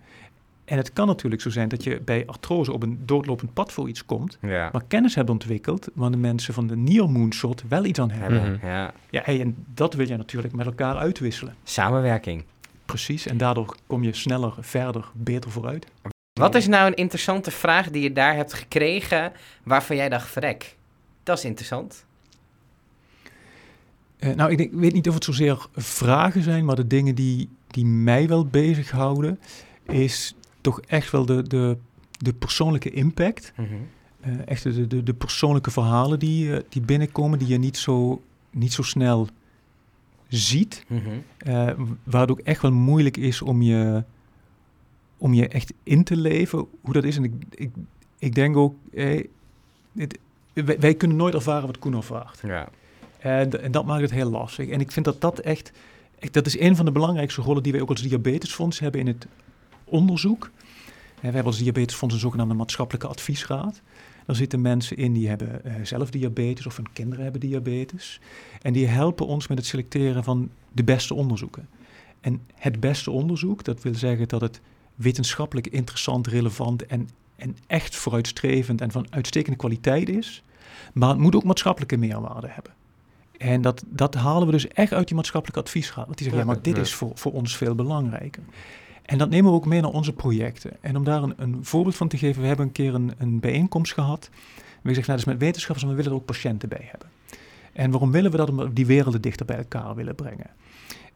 [0.65, 3.89] En het kan natuurlijk zo zijn dat je bij artrose op een doodlopend pad voor
[3.89, 4.69] iets komt, Ja.
[4.71, 8.51] maar kennis hebt ontwikkeld waar de mensen van de nier-moonshot wel iets aan hebben.
[8.51, 8.65] Mhm.
[8.65, 8.93] ja.
[9.09, 11.55] Ja, hey, en dat wil je natuurlijk met elkaar uitwisselen.
[11.63, 12.43] Samenwerking.
[12.85, 15.87] Precies, en daardoor kom je sneller, verder, beter vooruit.
[16.39, 19.31] Wat is nou een interessante vraag die je daar hebt gekregen
[19.63, 20.75] waarvan jij dacht, vrek,
[21.23, 22.05] dat is interessant.
[24.23, 27.15] Eh, nou, ik, denk, ik weet niet of het zozeer vragen zijn, maar de dingen
[27.15, 29.39] die, die mij wel bezighouden,
[29.85, 31.77] is toch echt wel de, de,
[32.17, 33.53] de persoonlijke impact.
[34.21, 38.21] Eh, echt de, de, de persoonlijke verhalen die, eh, die binnenkomen, die je niet zo,
[38.49, 39.27] niet zo snel
[40.27, 40.85] ziet.
[41.37, 41.69] Eh,
[42.03, 44.03] waar het ook echt wel moeilijk is om je,
[45.17, 47.17] om je echt in te leven, hoe dat is.
[47.17, 47.69] En ik, ik,
[48.19, 48.75] ik denk ook,
[49.97, 50.17] het-
[50.53, 52.39] wij, wij kunnen nooit ervaren wat Koen ervaart.
[52.43, 52.69] Ja.
[53.23, 54.69] En, d- en dat maakt het heel lastig.
[54.69, 55.71] En ik vind dat dat echt,
[56.31, 59.27] dat is een van de belangrijkste rollen die wij ook als Diabetesfonds hebben in het
[59.83, 60.51] onderzoek.
[61.15, 63.81] En we hebben als Diabetesfonds een zogenaamde maatschappelijke adviesraad.
[64.25, 68.19] Daar zitten mensen in die hebben eh, zelf diabetes of hun kinderen hebben diabetes.
[68.61, 71.67] En die helpen ons met het selecteren van de beste onderzoeken.
[72.21, 74.61] En het beste onderzoek, dat wil zeggen dat het
[74.95, 80.43] wetenschappelijk interessant, relevant en, en echt vooruitstrevend en van uitstekende kwaliteit is.
[80.93, 82.73] Maar het moet ook maatschappelijke meerwaarde hebben.
[83.37, 86.05] En dat, dat halen we dus echt uit die maatschappelijke adviesraad.
[86.05, 86.81] Want die zeggen, ja, maar dit Ja.
[86.81, 88.43] is voor, voor ons veel belangrijker.
[89.03, 90.71] En dat nemen we ook mee naar onze projecten.
[90.81, 93.39] En om daar een, een voorbeeld van te geven, we hebben een keer een, een
[93.39, 94.29] bijeenkomst gehad.
[94.81, 97.07] We zeggen, nou, dat is met wetenschappers, maar we willen er ook patiënten bij hebben.
[97.73, 98.49] En waarom willen we dat?
[98.49, 100.47] Omdat we die werelden dichter bij elkaar willen brengen.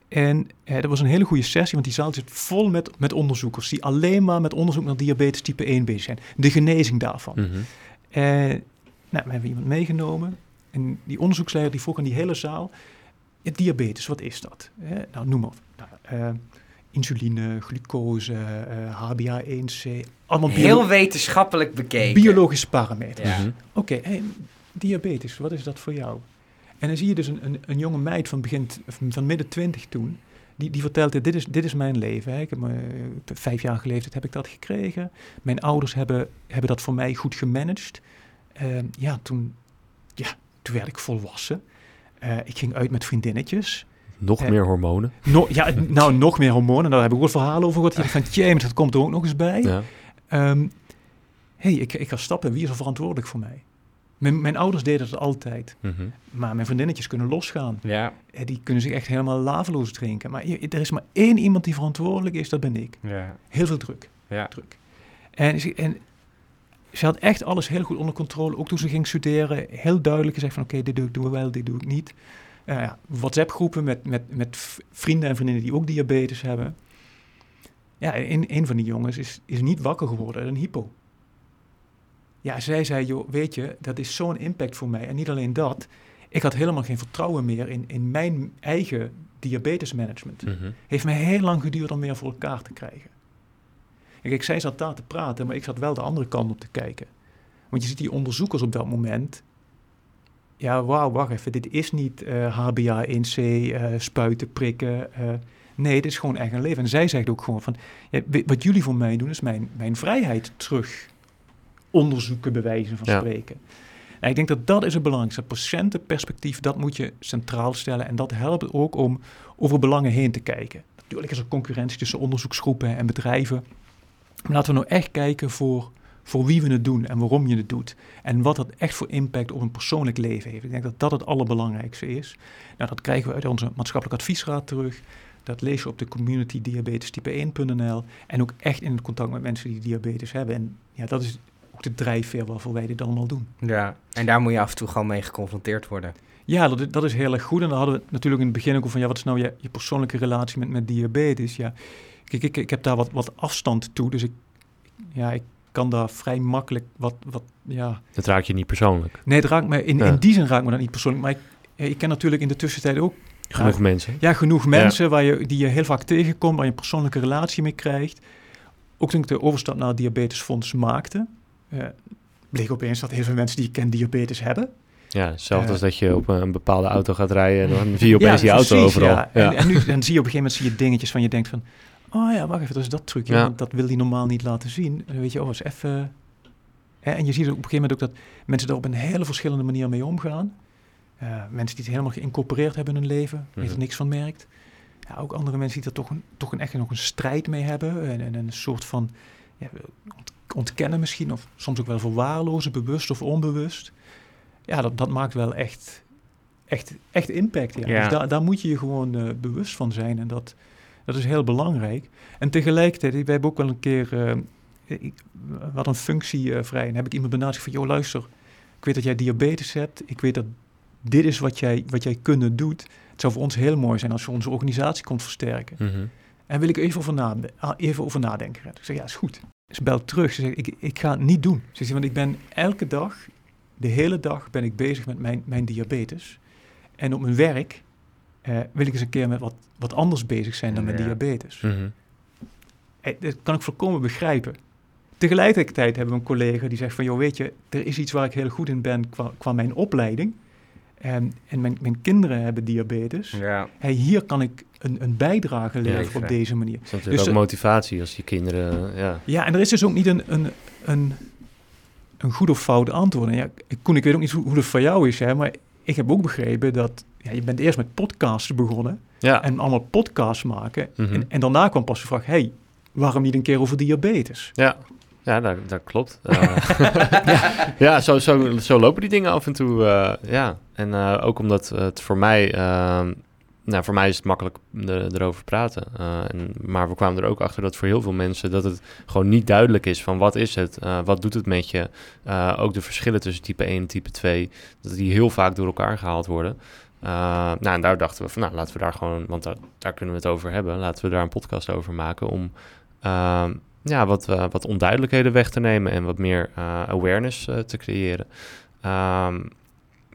[0.07, 3.13] En eh, dat was een hele goede sessie, want die zaal zit vol met, met
[3.13, 6.19] onderzoekers die alleen maar met onderzoek naar diabetes type 1 bezig zijn.
[6.37, 7.35] De genezing daarvan.
[8.09, 8.23] Eh,
[9.09, 10.37] nou, we hebben iemand meegenomen.
[10.77, 12.71] En die onderzoeksleider die vroeg aan die hele zaal...
[13.41, 14.69] Ja, diabetes, wat is dat?
[14.83, 15.51] Eh, nou, noem maar.
[15.77, 16.29] Nou, eh,
[16.91, 20.05] insuline, glucose, eh, HbA1c.
[20.25, 22.21] Allemaal bio- Heel wetenschappelijk bekeken.
[22.21, 23.29] biologische parameters.
[23.29, 23.37] Ja.
[23.39, 23.49] Mhm.
[23.73, 24.23] Oké, hey,
[24.71, 26.19] diabetes, wat is dat voor jou?
[26.79, 28.69] En dan zie je dus een, een, een jonge meid van, begin,
[29.09, 30.17] van midden twintig toen...
[30.55, 32.33] Die, die vertelt, dit is, dit is mijn leven.
[32.33, 32.41] Hè.
[32.41, 32.69] Ik heb, eh,
[33.33, 35.11] vijf jaar geleefd, heb ik dat gekregen.
[35.41, 38.01] Mijn ouders hebben, hebben dat voor mij goed gemanaged.
[38.53, 39.55] Ehm, ja, toen,
[40.13, 40.27] ja,
[40.67, 41.63] toen werd ik volwassen.
[42.19, 43.85] Eh, ik ging uit met vriendinnetjes.
[44.17, 45.11] Nog Eh, meer hormonen.
[45.23, 46.91] No, ja, nou, nog meer hormonen.
[46.91, 48.09] Daar heb ik ook verhalen over gehoord.
[48.09, 49.61] Van, James, dat komt er ook nog eens bij.
[49.61, 49.81] Ja.
[50.27, 50.67] Ehm,
[51.55, 52.51] hey, ik, ik ga stappen.
[52.53, 53.63] Wie is er verantwoordelijk voor mij?
[54.17, 55.75] Mijn, mijn ouders deden dat altijd.
[55.79, 55.93] Mhm.
[56.31, 57.79] Maar mijn vriendinnetjes kunnen losgaan.
[57.81, 58.13] Ja.
[58.31, 60.31] Eh, Die kunnen zich echt helemaal laveloos drinken.
[60.31, 62.97] Maar je- er is maar één iemand die verantwoordelijk is, dat ben ik.
[63.01, 63.35] Ja.
[63.49, 64.09] Heel veel druk.
[64.27, 64.47] Ja.
[64.47, 64.77] druk.
[65.31, 65.97] En, en
[66.97, 68.57] ze had echt alles heel goed onder controle.
[68.57, 70.63] Ook toen ze ging studeren, heel duidelijk gezegd van...
[70.63, 72.13] oké, dit doe ik doe wel, dit doe ik niet.
[72.65, 76.75] Ja, WhatsApp-groepen met, met, met vrienden en vriendinnen die ook diabetes hebben.
[77.97, 80.91] Ja, en een van die jongens is, is niet wakker geworden uit een hypo.
[82.41, 85.07] Ja, zij zei, joh, weet je, dat is zo'n impact voor mij.
[85.07, 85.87] En niet alleen dat,
[86.29, 90.45] ik had helemaal geen vertrouwen meer in, in mijn eigen diabetesmanagement.
[90.45, 90.71] Mhm.
[90.87, 93.09] Heeft mij heel lang geduurd om weer voor elkaar te krijgen.
[94.21, 96.59] En kijk, zij zat daar te praten, maar ik zat wel de andere kant op
[96.59, 97.07] te kijken.
[97.69, 99.43] Want je ziet die onderzoekers op dat moment.
[100.57, 101.51] Ja, wauw, wacht even.
[101.51, 103.35] Dit is niet eh, HbA1c,
[103.73, 105.13] eh, spuiten, prikken.
[105.13, 105.29] eh,
[105.75, 106.83] nee, dit is gewoon echt een leven.
[106.83, 107.75] En zij zegt ook gewoon van...
[108.11, 111.07] Ja, wat jullie voor mij doen, is mijn, mijn vrijheid terug
[111.91, 113.19] onderzoeken, bewijzen van Ja.
[113.19, 113.55] spreken.
[114.19, 115.41] En ik denk dat dat is het belangrijkste.
[115.41, 118.07] Het patiëntenperspectief, dat moet je centraal stellen.
[118.07, 119.19] En dat helpt ook om
[119.55, 120.83] over belangen heen te kijken.
[120.95, 123.63] Natuurlijk is er concurrentie tussen onderzoeksgroepen en bedrijven.
[124.47, 125.91] Maar laten we nou echt kijken voor,
[126.23, 127.95] voor wie we het doen en waarom je het doet.
[128.23, 130.63] En wat dat echt voor impact op een persoonlijk leven heeft.
[130.63, 132.37] Ik denk dat dat het allerbelangrijkste is.
[132.77, 135.01] Nou, dat krijgen we uit onze maatschappelijk adviesraad terug.
[135.43, 138.03] Dat lees je op de community diabetes type 1.nl.
[138.27, 140.55] En ook echt in het contact met mensen die diabetes hebben.
[140.55, 141.37] En ja, dat is
[141.75, 143.47] ook de drijfveer waarvoor wij dit allemaal doen.
[143.59, 146.13] Ja, en daar moet je af en toe gewoon mee geconfronteerd worden.
[146.45, 147.61] Ja, dat, is- dat is heel erg goed.
[147.61, 149.01] En dan hadden we natuurlijk in het begin ook over van...
[149.01, 151.55] ja, wat is nou je, je persoonlijke relatie met, met diabetes?
[151.55, 151.73] Ja,
[152.27, 154.09] kijk, ik, ik heb daar wat, wat afstand toe.
[154.09, 154.31] Dus ik,
[155.13, 157.15] ja, ik kan daar vrij makkelijk wat...
[157.29, 158.01] wat ja.
[158.13, 159.21] Dat raak je niet persoonlijk.
[159.25, 160.05] Nee, het raakt me, in, Ja.
[160.05, 161.23] in die zin raakt me dat niet persoonlijk.
[161.23, 161.37] Maar ik,
[161.75, 163.13] ja, ik ken natuurlijk in de tussentijd ook
[163.49, 163.81] Genoeg Ja.
[163.81, 164.17] mensen.
[164.19, 166.55] ja, genoeg mensen waar je, die je heel vaak tegenkomt...
[166.55, 168.19] waar je een persoonlijke relatie mee krijgt.
[168.97, 171.25] Ook toen ik de overstap naar het diabetesfonds maakte...
[171.69, 171.85] eh,
[172.49, 174.69] bleek opeens dat heel veel mensen die ik ken diabetes hebben.
[175.09, 175.71] Ja, hetzelfde Eh.
[175.71, 178.49] als dat je op een bepaalde auto gaat rijden en dan zie je opeens die
[178.49, 179.15] auto precies, overal.
[179.15, 179.29] Ja.
[179.33, 179.51] Ja.
[179.51, 181.29] En, en nu dan zie je op een gegeven moment zie je dingetjes van je
[181.29, 181.63] denkt van...
[182.25, 183.33] Oh ja, wacht even, dat is dat trucje.
[183.33, 183.41] Ja.
[183.41, 184.97] want Dat wil hij normaal niet laten zien.
[185.05, 186.11] En dan weet je, oh, is even...
[186.99, 189.25] Hè, En je ziet op een gegeven moment ook dat mensen daar op een hele
[189.25, 190.53] verschillende manier mee omgaan.
[191.17, 193.71] Eh, mensen die het helemaal geïncorporeerd hebben in hun leven, die Mhm.
[193.73, 194.47] er niks van merkt.
[195.09, 197.61] Ja, ook andere mensen die er toch, een, toch een, echt nog een strijd mee
[197.63, 198.09] hebben.
[198.11, 199.09] En, en een soort van
[199.57, 199.67] ja,
[200.17, 203.91] ont- ontkennen misschien, of soms ook wel verwaarlozen, bewust of onbewust.
[204.65, 206.03] Ja, dat, dat maakt wel echt,
[206.65, 207.75] echt, echt impact.
[207.75, 207.87] Ja.
[207.87, 207.99] Ja.
[208.01, 210.19] Dus daar, daar moet je je gewoon eh, bewust van zijn.
[210.19, 210.55] En dat,
[211.07, 212.09] dat is heel belangrijk.
[212.39, 214.35] En tegelijkertijd, wij hebben ook wel een keer, eh,
[214.85, 215.13] ik,
[215.73, 216.87] wat een functie eh, vrij.
[216.87, 218.27] En heb ik iemand benaderd van, joh luister,
[218.77, 220.01] ik weet dat jij diabetes hebt.
[220.05, 220.45] Ik weet dat
[221.01, 222.81] dit is wat jij, wat jij kunnen doet.
[223.11, 225.75] Het zou voor ons heel mooi zijn als je onze organisatie kon versterken.
[225.79, 226.05] Mhm.
[226.45, 228.61] En wil ik even over, na, ah, even over nadenken.
[228.65, 229.41] Ik zeg, ja, is goed.
[229.67, 230.33] Ze belt terug.
[230.33, 231.61] Ze zegt, ik, ik ga het niet doen.
[231.71, 233.27] Ze zegt, want ik ben elke dag,
[233.75, 236.39] de hele dag ben ik bezig met mijn, mijn diabetes.
[236.95, 237.83] En op mijn werk
[238.47, 241.05] eh, wil ik eens een keer met wat, wat anders bezig zijn dan met Ja.
[241.05, 241.61] diabetes.
[241.61, 241.87] Mhm.
[243.01, 244.55] Eh, dat kan ik volkomen begrijpen.
[245.17, 247.03] Tegelijkertijd hebben we een collega die zegt van...
[247.05, 249.73] joh, weet je, er is iets waar ik heel goed in ben qua, qua mijn
[249.73, 250.33] opleiding.
[250.97, 253.31] En, en mijn, mijn kinderen hebben diabetes.
[253.31, 253.67] Ja.
[253.77, 256.77] Hey, hier kan ik een, een bijdrage leveren op deze manier.
[256.77, 258.95] Dat is natuurlijk Dus, ook eh, motivatie als je kinderen...
[258.95, 259.19] Ja.
[259.23, 260.47] Ja, en er is dus ook niet een, een,
[260.85, 261.13] een,
[262.17, 263.29] een goed of fout antwoord.
[263.29, 263.49] En ja,
[263.81, 265.53] Koen, ik weet ook niet hoe, hoe dat voor jou is, hè, maar
[265.87, 267.03] ik heb ook begrepen dat...
[267.17, 269.43] Ja, je bent eerst met podcasts begonnen Ja.
[269.43, 270.89] en allemaal podcasts maken.
[270.95, 271.13] Mhm.
[271.13, 272.51] En, en daarna kwam pas de vraag, hey,
[272.91, 274.51] waarom niet een keer over diabetes?
[274.53, 274.75] Ja,
[275.23, 276.19] ja dat, dat klopt.
[276.23, 276.41] Eh,
[277.87, 279.85] ja, zo, zo, zo lopen die dingen af en toe.
[279.85, 282.51] eh, ja, en eh, ook omdat het voor mij...
[283.67, 285.83] nou, voor mij is het makkelijk er- erover praten.
[285.97, 288.51] Eh, en, maar we kwamen er ook achter dat voor heel veel mensen...
[288.51, 290.77] dat het gewoon niet duidelijk is van wat is het?
[290.77, 291.89] Eh, wat doet het met je?
[292.23, 294.49] Eh, ook de verschillen tussen type 1 en type 2...
[294.81, 296.57] dat die heel vaak door elkaar gehaald worden.
[296.99, 299.25] Nou, en daar dachten we van, nou, laten we daar gewoon...
[299.25, 299.43] want
[299.77, 300.77] daar, kunnen we het over hebben.
[300.77, 302.51] Laten we daar een podcast over maken om...
[303.01, 306.49] ehm, ja, wat, wat onduidelijkheden weg te nemen en wat meer
[306.87, 308.25] awareness te creëren.
[308.81, 309.39] Ehm,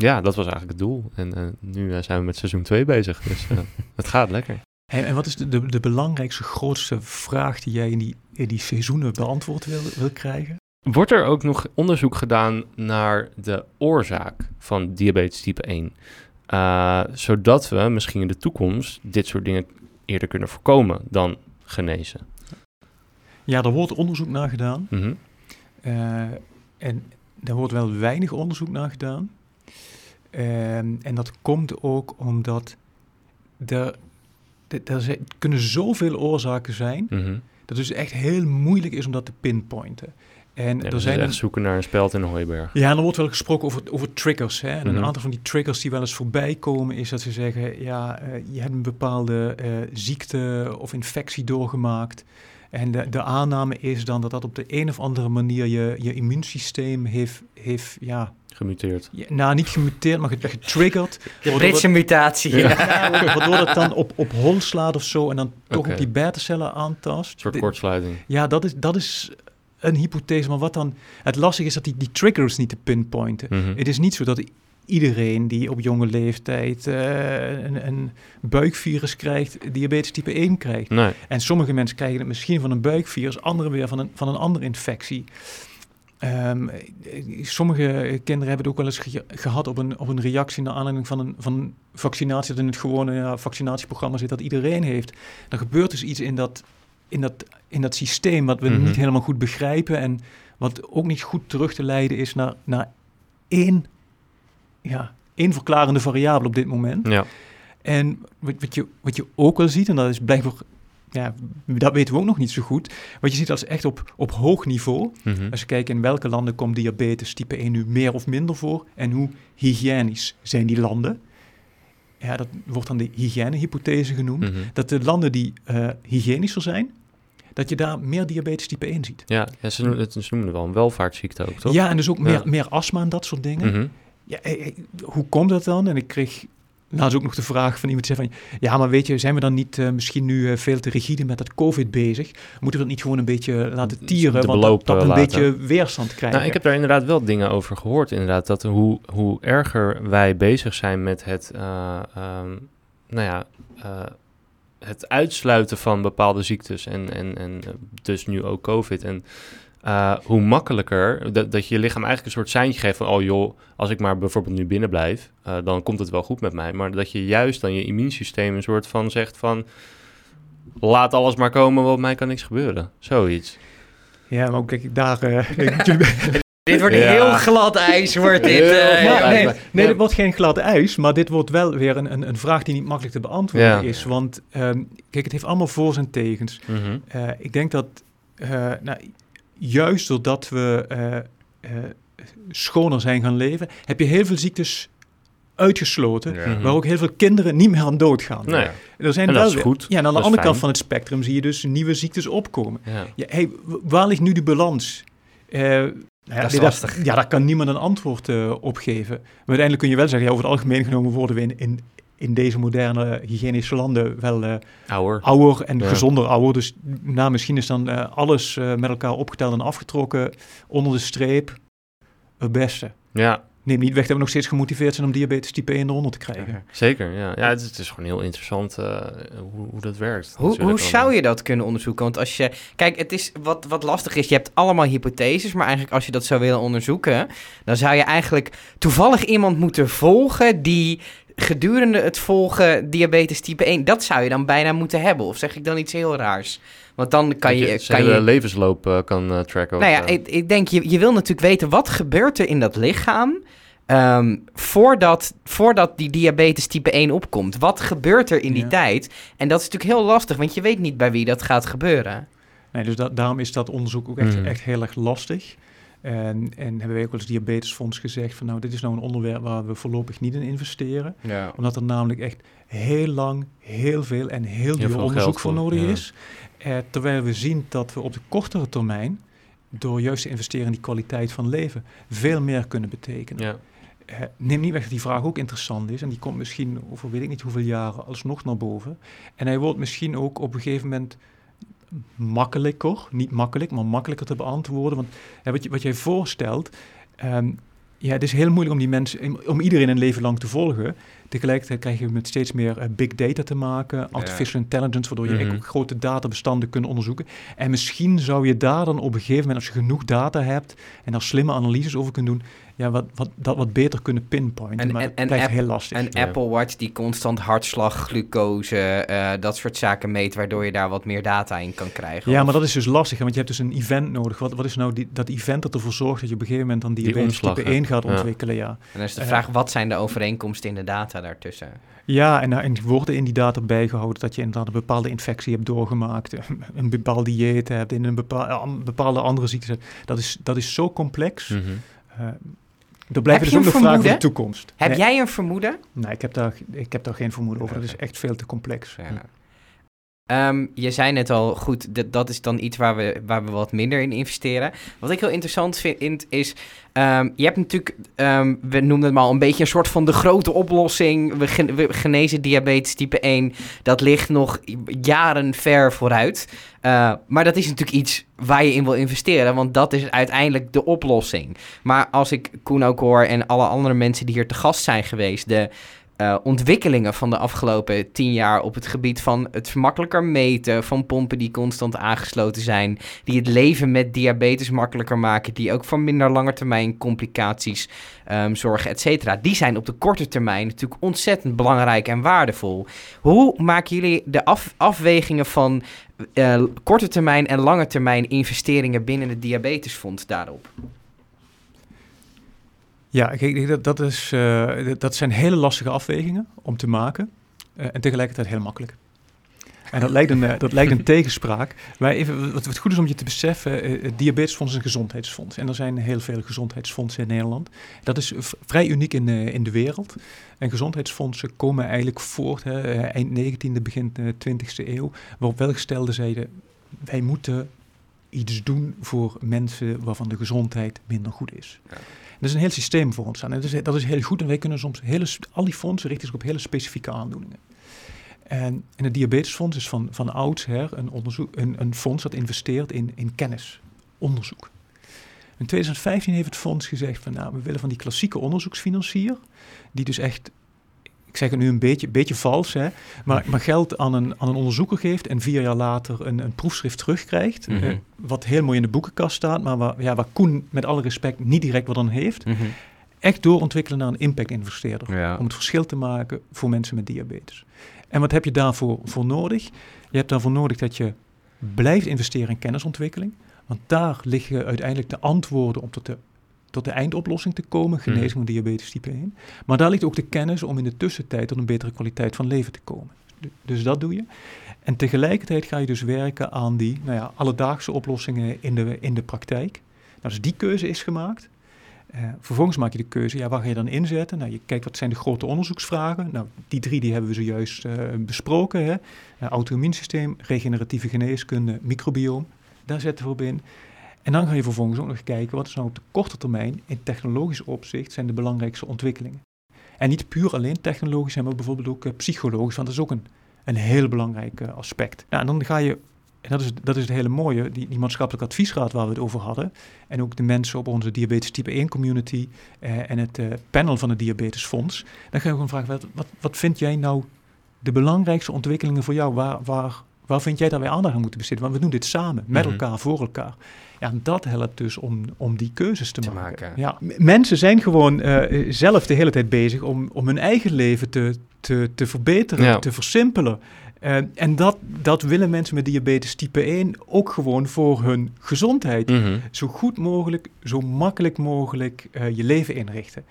[0.02, 1.10] ja, dat was eigenlijk het doel.
[1.14, 3.58] En eh, nu eh, zijn we met seizoen 2 bezig, dus eh,
[3.94, 4.60] het gaat lekker.
[4.92, 8.48] Hey, en wat is de, de, de belangrijkste, grootste vraag die jij in die, in
[8.48, 10.56] die seizoenen beantwoord wil, wil krijgen?
[10.82, 15.92] Wordt er ook nog onderzoek gedaan naar de oorzaak van diabetes type 1?
[16.46, 19.66] Eh, zodat we misschien in de toekomst dit soort dingen
[20.04, 22.20] eerder kunnen voorkomen dan genezen.
[23.44, 24.86] Ja, er wordt onderzoek naar gedaan.
[24.90, 25.14] Mhm.
[25.80, 26.22] Eh,
[26.78, 27.02] en
[27.34, 29.30] daar wordt wel weinig onderzoek naar gedaan.
[30.32, 32.76] Ehm, en dat komt ook omdat
[33.66, 33.94] er,
[34.84, 37.32] er, zijn- kunnen zoveel oorzaken zijn, Mhm.
[37.64, 40.12] dat het dus echt heel moeilijk is om dat te pinpointen.
[40.54, 42.70] En Ja, er dus zijn echt een- zoeken naar een speld in een hooiberg.
[42.72, 44.60] ja, en er wordt wel gesproken over, over triggers.
[44.60, 44.68] Hè?
[44.70, 44.96] En Mhm.
[44.96, 48.18] een aantal van die triggers die wel eens voorbij komen, is dat ze zeggen: ja,
[48.18, 52.24] eh, je hebt een bepaalde eh, ziekte of infectie doorgemaakt.
[52.72, 55.96] En de, de aanname is dan dat dat op de een of andere manier je,
[55.98, 59.08] je immuunsysteem heeft, heeft ja, Gemuteerd.
[59.12, 61.18] ja, nou niet gemuteerd, maar get- getriggerd.
[61.42, 62.56] De Britse mutatie.
[62.56, 62.76] Ja,
[63.10, 66.08] waardoor- waardoor het dan op, op hol slaat of zo en dan toch op die
[66.08, 67.32] beta-cellen aantast.
[67.34, 68.16] Een soort De- kortsluiting.
[68.26, 69.30] ja, dat is, dat is
[69.78, 70.48] een hypothese.
[70.48, 70.94] Maar wat dan...
[71.22, 73.48] Het lastige is dat die, die triggers niet te pinpointen.
[73.50, 73.76] Mhm.
[73.78, 74.42] Het is niet zo dat
[74.86, 80.90] iedereen die op jonge leeftijd uh, een, een, buikvirus krijgt, diabetes type 1 krijgt.
[80.90, 81.12] Nee.
[81.28, 84.36] En sommige mensen krijgen het misschien van een buikvirus, anderen weer van een, van een
[84.36, 85.24] andere infectie.
[86.24, 86.70] Um,
[87.42, 90.74] sommige kinderen hebben het ook wel eens ge gehad op een, op een reactie naar
[90.74, 94.82] aanleiding van een, van een vaccinatie dat in het gewone ja, vaccinatieprogramma zit dat iedereen
[94.82, 95.12] heeft.
[95.48, 96.62] Dan gebeurt dus iets in dat,
[97.08, 98.84] in dat, in dat systeem wat we mm -hmm.
[98.84, 100.20] niet helemaal goed begrijpen en
[100.56, 102.92] wat ook niet goed terug te leiden is naar, naar
[103.48, 103.86] één,
[104.82, 107.08] ja, één verklarende variabele op dit moment.
[107.08, 107.24] Ja.
[107.82, 110.52] En wat, wat, je, wat je ook wel ziet, en dat is blijkbaar
[111.12, 111.34] ja,
[111.66, 112.92] dat weten we ook nog niet zo goed.
[113.20, 115.10] Wat je ziet als echt op, op hoog niveau.
[115.24, 115.50] Mm -hmm.
[115.50, 118.86] Als je kijkt in welke landen komt diabetes type 1 nu meer of minder voor.
[118.94, 121.20] En hoe hygiënisch zijn die landen.
[122.18, 124.40] Ja, dat wordt dan de hygiënehypothese genoemd.
[124.40, 124.62] Mm -hmm.
[124.72, 126.90] Dat de landen die uh, hygiënischer zijn,
[127.52, 129.22] dat je daar meer diabetes type 1 ziet.
[129.26, 131.72] Ja, ja ze, noemen het, ze noemen het wel een welvaartsziekte ook, toch?
[131.72, 133.66] Ja, en dus ook meer, meer astma en dat soort dingen.
[133.66, 133.90] Mm -hmm.
[134.32, 135.88] Ja, eh, eh, hoe komt dat dan?
[135.88, 136.44] En ik kreeg
[136.88, 138.38] laatst ook nog de vraag van iemand die zei van...
[138.60, 141.24] ja, maar weet je, zijn we dan niet uh, misschien nu uh, veel te rigide
[141.24, 142.30] met dat covid bezig?
[142.60, 144.40] Moeten we dat niet gewoon een beetje laten tieren?
[144.40, 145.24] De want dat, dat een laten.
[145.24, 146.38] beetje weerstand krijgen.
[146.38, 148.10] Nou, ik heb daar inderdaad wel dingen over gehoord.
[148.10, 151.50] Inderdaad, dat hoe, hoe erger wij bezig zijn met het...
[151.54, 152.68] Uh, um,
[153.08, 153.46] nou ja...
[154.78, 157.60] het uitsluiten van bepaalde ziektes en, en, en
[158.02, 159.04] dus nu ook covid...
[159.04, 159.24] En,
[159.84, 163.06] uh, hoe makkelijker dat, dat je je lichaam eigenlijk een soort seintje geeft van...
[163.06, 166.40] oh joh, als ik maar bijvoorbeeld nu binnen blijf, uh, dan komt het wel goed
[166.40, 166.72] met mij.
[166.72, 169.64] Maar dat je juist dan je immuunsysteem een soort van zegt van...
[170.80, 172.90] laat alles maar komen, want mij kan niks gebeuren.
[172.98, 173.58] Zoiets.
[174.28, 175.24] Ja, maar ook kijk, daar...
[175.24, 175.48] Uh,
[176.62, 177.10] dit wordt ja.
[177.10, 178.70] heel glad ijs, wordt dit.
[179.02, 182.12] Ja, nee, nee, nee, dit wordt geen glad ijs, maar dit wordt wel weer een,
[182.12, 183.80] een, een vraag die niet makkelijk te beantwoorden Ja.
[183.80, 184.04] is.
[184.04, 186.60] Want um, kijk, het heeft allemaal voor's en tegens.
[186.66, 187.02] Mm -hmm.
[187.38, 187.86] ik denk dat...
[188.82, 188.96] nou,
[189.70, 190.84] juist doordat we
[191.62, 191.78] uh, uh,
[192.50, 194.88] schoner zijn gaan leven, heb je heel veel ziektes
[195.54, 196.60] uitgesloten, Ja.
[196.60, 198.44] waar ook heel veel kinderen niet meer aan doodgaan.
[198.46, 198.66] Nee.
[198.98, 199.86] Er zijn En wel dat is weer- goed.
[199.88, 202.26] Ja, en aan de is andere kant van het spectrum zie je dus nieuwe ziektes
[202.26, 202.80] opkomen.
[202.84, 203.06] Ja.
[203.16, 203.50] Ja, hey,
[203.82, 205.04] waar ligt nu de balans?
[205.48, 205.92] Eh, nou
[206.24, 207.04] ja, Dat is lastig.
[207.04, 209.16] Ja, daar kan niemand een antwoord uh, op geven.
[209.20, 211.80] Maar uiteindelijk kun je wel zeggen, ja, over het algemeen genomen worden we in, in,
[212.22, 214.54] in deze moderne hygiënische landen wel uh,
[214.86, 215.20] ouder.
[215.20, 215.88] ouder en Ja.
[215.88, 216.52] gezonder ouder.
[216.52, 220.32] Dus nou, misschien is dan uh, alles uh, met elkaar opgeteld en afgetrokken
[220.66, 221.56] onder de streep
[222.38, 222.90] het beste.
[223.12, 226.10] Ja, Neem niet weg dat we nog steeds gemotiveerd zijn om diabetes type 1 eronder
[226.10, 226.64] te krijgen.
[226.70, 227.10] zeker.
[227.12, 229.00] Ja, ja het, is, het is gewoon heel interessant uh,
[229.52, 230.34] hoe, hoe dat werkt.
[230.38, 232.04] Hoe, hoe zou je dat kunnen onderzoeken?
[232.04, 232.50] Want als je.
[232.76, 234.28] Kijk, het is wat, wat lastig is.
[234.28, 235.52] Je hebt allemaal hypotheses.
[235.52, 237.28] Maar eigenlijk als je dat zou willen onderzoeken.
[237.64, 240.62] dan zou je eigenlijk toevallig iemand moeten volgen.
[240.62, 241.00] die
[241.36, 243.84] gedurende het volgen diabetes type 1.
[243.84, 245.26] dat zou je dan bijna moeten hebben.
[245.26, 246.60] Of zeg ik dan iets heel raars?
[246.94, 247.66] Want dan kan je.
[247.66, 249.78] je kan je levensloop uh, kan uh, tracken.
[249.78, 252.60] nou ja, uh, ik, ik denk, je, je wil natuurlijk weten wat gebeurt er in
[252.60, 253.42] dat lichaam.
[253.86, 257.58] Um, voordat, voordat die diabetes type 1 opkomt.
[257.58, 258.68] Wat gebeurt er in die Ja.
[258.68, 259.10] tijd?
[259.36, 262.28] En dat is natuurlijk heel lastig, want je weet niet bij wie dat gaat gebeuren.
[262.72, 265.54] Nee, dus da daarom is dat onderzoek ook echt, echt heel erg lastig.
[266.02, 269.00] En, en hebben wij ook wel eens Diabetesfonds gezegd van nou, dit is nou een
[269.00, 271.14] onderwerp waar we voorlopig niet in investeren.
[271.20, 271.52] Ja.
[271.56, 275.80] Omdat er namelijk echt heel lang, heel veel en heel duur onderzoek voor voor, nodig
[275.80, 275.88] ja.
[275.88, 276.14] is.
[276.58, 279.20] Eh, terwijl we zien dat we op de kortere termijn,
[279.68, 283.44] door juist te investeren in die kwaliteit van leven, veel meer kunnen betekenen.
[283.44, 283.58] ja.
[284.06, 286.02] Eh, neem niet weg dat die vraag ook interessant is.
[286.02, 288.98] En die komt misschien over weet ik niet hoeveel jaren alsnog naar boven.
[289.34, 291.16] En hij wordt misschien ook op een gegeven moment
[292.14, 294.96] makkelijker, niet makkelijk, maar makkelijker te beantwoorden.
[294.96, 295.08] Want
[295.42, 296.70] eh, wat, je, wat jij voorstelt,
[297.16, 297.50] ehm,
[297.98, 300.96] ja, het is heel moeilijk om die mensen, om iedereen een leven lang te volgen.
[301.28, 305.44] Tegelijkertijd krijg je met steeds meer uh, big data te maken, artificial intelligence, waardoor je
[305.44, 305.54] Mhm.
[305.54, 307.26] ook grote databestanden kunt onderzoeken.
[307.56, 310.74] En misschien zou je daar dan op een gegeven moment, als je genoeg data hebt
[311.04, 312.42] en daar slimme analyses over kunt doen,
[312.82, 314.78] ja, wat, wat, dat wat beter kunnen pinpointen.
[314.86, 315.98] En- maar en- dat en blijft app- heel lastig.
[315.98, 316.22] Een Ja.
[316.22, 321.04] Apple Watch die constant hartslag, glucose, eh, dat soort zaken meet, waardoor je daar wat
[321.04, 322.32] meer data in kan krijgen.
[322.32, 324.38] Ja, Of- maar dat is dus lastig, hè, want je hebt dus een event nodig.
[324.38, 326.66] Wat, wat is nou die, dat event dat ervoor zorgt dat je op een gegeven
[326.66, 327.74] moment dan diabetes omslag, type hè?
[327.74, 328.54] 1 gaat ontwikkelen?
[328.54, 329.26] Ja, En dan is de Eh.
[329.26, 331.68] vraag, wat zijn de overeenkomsten in de data daartussen?
[332.04, 335.52] ja en, uh, en worden in die data bijgehouden dat je inderdaad een bepaalde infectie
[335.54, 336.32] hebt doorgemaakt,
[336.74, 339.84] een bepaald dieet hebt, in een bepaal, een bepaalde andere ziektes hebt.
[340.04, 341.48] Dat is, dat is zo complex.
[341.48, 341.60] Mhm.
[342.20, 342.26] Uh,
[343.16, 344.72] er blijven je dus ook nog vragen voor de toekomst.
[344.76, 345.76] Heb nee, jij een vermoeden?
[345.92, 347.74] nee ik, heb daar, ik heb daar geen vermoeden over.
[347.74, 348.96] Dat is echt veel te complex.
[348.96, 349.22] Ja.
[350.32, 353.50] Ehm, je zei net al, goed, dat, dat is dan iets waar we, waar we
[353.50, 354.72] wat minder in investeren.
[354.98, 356.54] Wat ik heel interessant vind, is...
[356.92, 360.12] Ehm, je hebt natuurlijk, um, we noemden het maar een beetje een soort van de
[360.12, 361.36] grote oplossing.
[361.36, 363.52] We, genezen diabetes type 1.
[363.82, 364.60] Dat ligt nog
[365.00, 366.48] jaren ver vooruit.
[366.82, 370.72] Uh, maar dat is natuurlijk iets waar je in wil investeren, want dat is uiteindelijk
[370.72, 371.56] de oplossing.
[371.82, 375.04] Maar als ik Koen ook hoor en alle andere mensen die hier te gast zijn
[375.04, 375.68] geweest, de
[376.16, 381.06] uh, ontwikkelingen van de afgelopen tien jaar op het gebied van het makkelijker meten, van
[381.06, 386.00] pompen die constant aangesloten zijn, die het leven met diabetes makkelijker maken, die ook voor
[386.00, 387.88] minder lange termijn complicaties
[388.32, 389.36] um, zorgen, et cetera.
[389.36, 392.86] Die zijn op de korte termijn natuurlijk ontzettend belangrijk en waardevol.
[393.20, 395.82] Hoe maken jullie de af afwegingen van
[396.34, 400.68] uh, korte termijn en lange termijn investeringen binnen het diabetesfonds daarop?
[403.12, 407.30] Ja, dat, dat, is, uh, dat zijn hele lastige afwegingen om te maken
[407.76, 408.96] uh, en tegelijkertijd heel makkelijk.
[409.90, 411.74] En dat lijkt een, uh, dat lijkt een tegenspraak.
[411.98, 415.56] Maar even, wat, wat, goed is om je te beseffen, het Diabetesfonds is een gezondheidsfonds.
[415.56, 417.68] En er zijn heel veel gezondheidsfondsen in Nederland.
[418.02, 418.32] Dat is
[418.66, 420.14] vrij uniek in, in de wereld.
[420.58, 424.12] En gezondheidsfondsen komen eigenlijk voort, hè, eind 19e, begin
[424.48, 426.48] 20e eeuw, waarop welgestelde zeiden,
[427.04, 427.70] wij moeten
[428.28, 431.80] iets doen voor mensen waarvan de gezondheid minder goed is.
[431.90, 431.96] Ja.
[432.42, 433.52] Is een heel systeem voor ons aan.
[433.52, 434.40] En dat is, dat is heel goed.
[434.40, 437.58] En wij kunnen soms hele, al die fondsen richten zich op hele specifieke aandoeningen.
[438.42, 442.92] En, en het diabetesfonds is van, van oudsher een, onderzoek, een, een fonds dat investeert
[442.92, 443.80] in, in kennis,
[444.18, 444.70] onderzoek.
[445.56, 449.38] In 2015 heeft het fonds gezegd van nou, we willen van die klassieke onderzoeksfinancier,
[449.92, 450.50] die dus echt
[451.32, 452.88] ik zeg het nu een beetje, beetje vals, hè,
[453.24, 456.54] maar, maar geld aan een, aan een onderzoeker geeft en vier jaar later een, een
[456.54, 458.00] proefschrift terugkrijgt, mm -hmm.
[458.16, 461.44] wat heel mooi in de boekenkast staat, maar waar, ja, waar Koen met alle respect
[461.44, 462.44] niet direct wat aan heeft.
[462.44, 462.72] Mm -hmm.
[463.18, 465.18] Echt doorontwikkelen naar een impact-investeerder.
[465.18, 465.36] Ja.
[465.36, 467.64] Om het verschil te maken voor mensen met diabetes.
[468.08, 469.64] En wat heb je daarvoor voor nodig?
[470.10, 471.12] Je hebt daarvoor nodig dat je
[471.74, 473.32] blijft investeren in kennisontwikkeling.
[473.66, 476.16] Want daar liggen uiteindelijk de antwoorden tot de
[476.72, 478.08] tot de eindoplossing te komen, mhm.
[478.08, 479.34] genezing van diabetes type 1.
[479.66, 482.46] Maar daar ligt ook de kennis om in de tussentijd tot een betere kwaliteit van
[482.46, 483.10] leven te komen.
[483.64, 484.24] Dus dat doe je.
[484.82, 489.14] En tegelijkertijd ga je dus werken aan die nou ja, alledaagse oplossingen in de, in
[489.14, 489.80] de praktijk.
[490.22, 491.48] Nou, dus die keuze is gemaakt.
[492.14, 494.38] Uh, vervolgens maak je de keuze, ja, waar ga je dan inzetten?
[494.38, 496.28] Nou, je kijkt wat zijn de grote onderzoeksvragen.
[496.32, 498.84] Nou, die drie die hebben we zojuist uh, besproken.
[498.84, 498.92] Hè?
[498.92, 502.46] Uh, auto-immuunsysteem, regeneratieve geneeskunde, microbioom.
[502.84, 503.60] Daar zetten we op in.
[504.22, 506.80] En dan ga je vervolgens ook nog kijken wat is nou op de korte termijn
[506.86, 509.40] in technologisch opzicht zijn de belangrijkste ontwikkelingen.
[509.98, 513.26] En niet puur alleen technologisch, maar bijvoorbeeld ook uh, psychologisch, want dat is ook een,
[513.64, 515.24] een heel belangrijk uh, aspect.
[515.28, 515.98] Nou, en dan ga je,
[516.40, 519.20] en dat is, dat is het hele mooie, die, die maatschappelijk adviesraad waar we het
[519.20, 519.72] over hadden,
[520.08, 522.48] en ook de mensen op onze diabetes type 1 community
[522.80, 526.56] uh, en het panel van het diabetesfonds, dan ga je gewoon vragen, wat, wat, wat
[526.56, 527.24] vind jij nou
[527.78, 529.34] de belangrijkste ontwikkelingen voor jou?
[529.34, 531.62] Waar, waar, waar vind jij dat wij aandacht aan moeten besteden?
[531.62, 532.72] Want we doen dit samen, met mhm.
[532.72, 533.54] elkaar, voor elkaar.
[534.02, 536.72] Ja, en dat helpt dus om, om die keuzes te, te maken.
[536.76, 541.10] Ja, mensen zijn gewoon uh, zelf de hele tijd bezig om, om hun eigen leven
[541.10, 543.58] te, te, te verbeteren, te versimpelen.
[544.00, 549.10] Uh, en dat, dat willen mensen met diabetes type 1 ook gewoon voor hun gezondheid.
[549.10, 553.24] Mm Zo goed mogelijk, zo makkelijk mogelijk uh, je leven inrichten.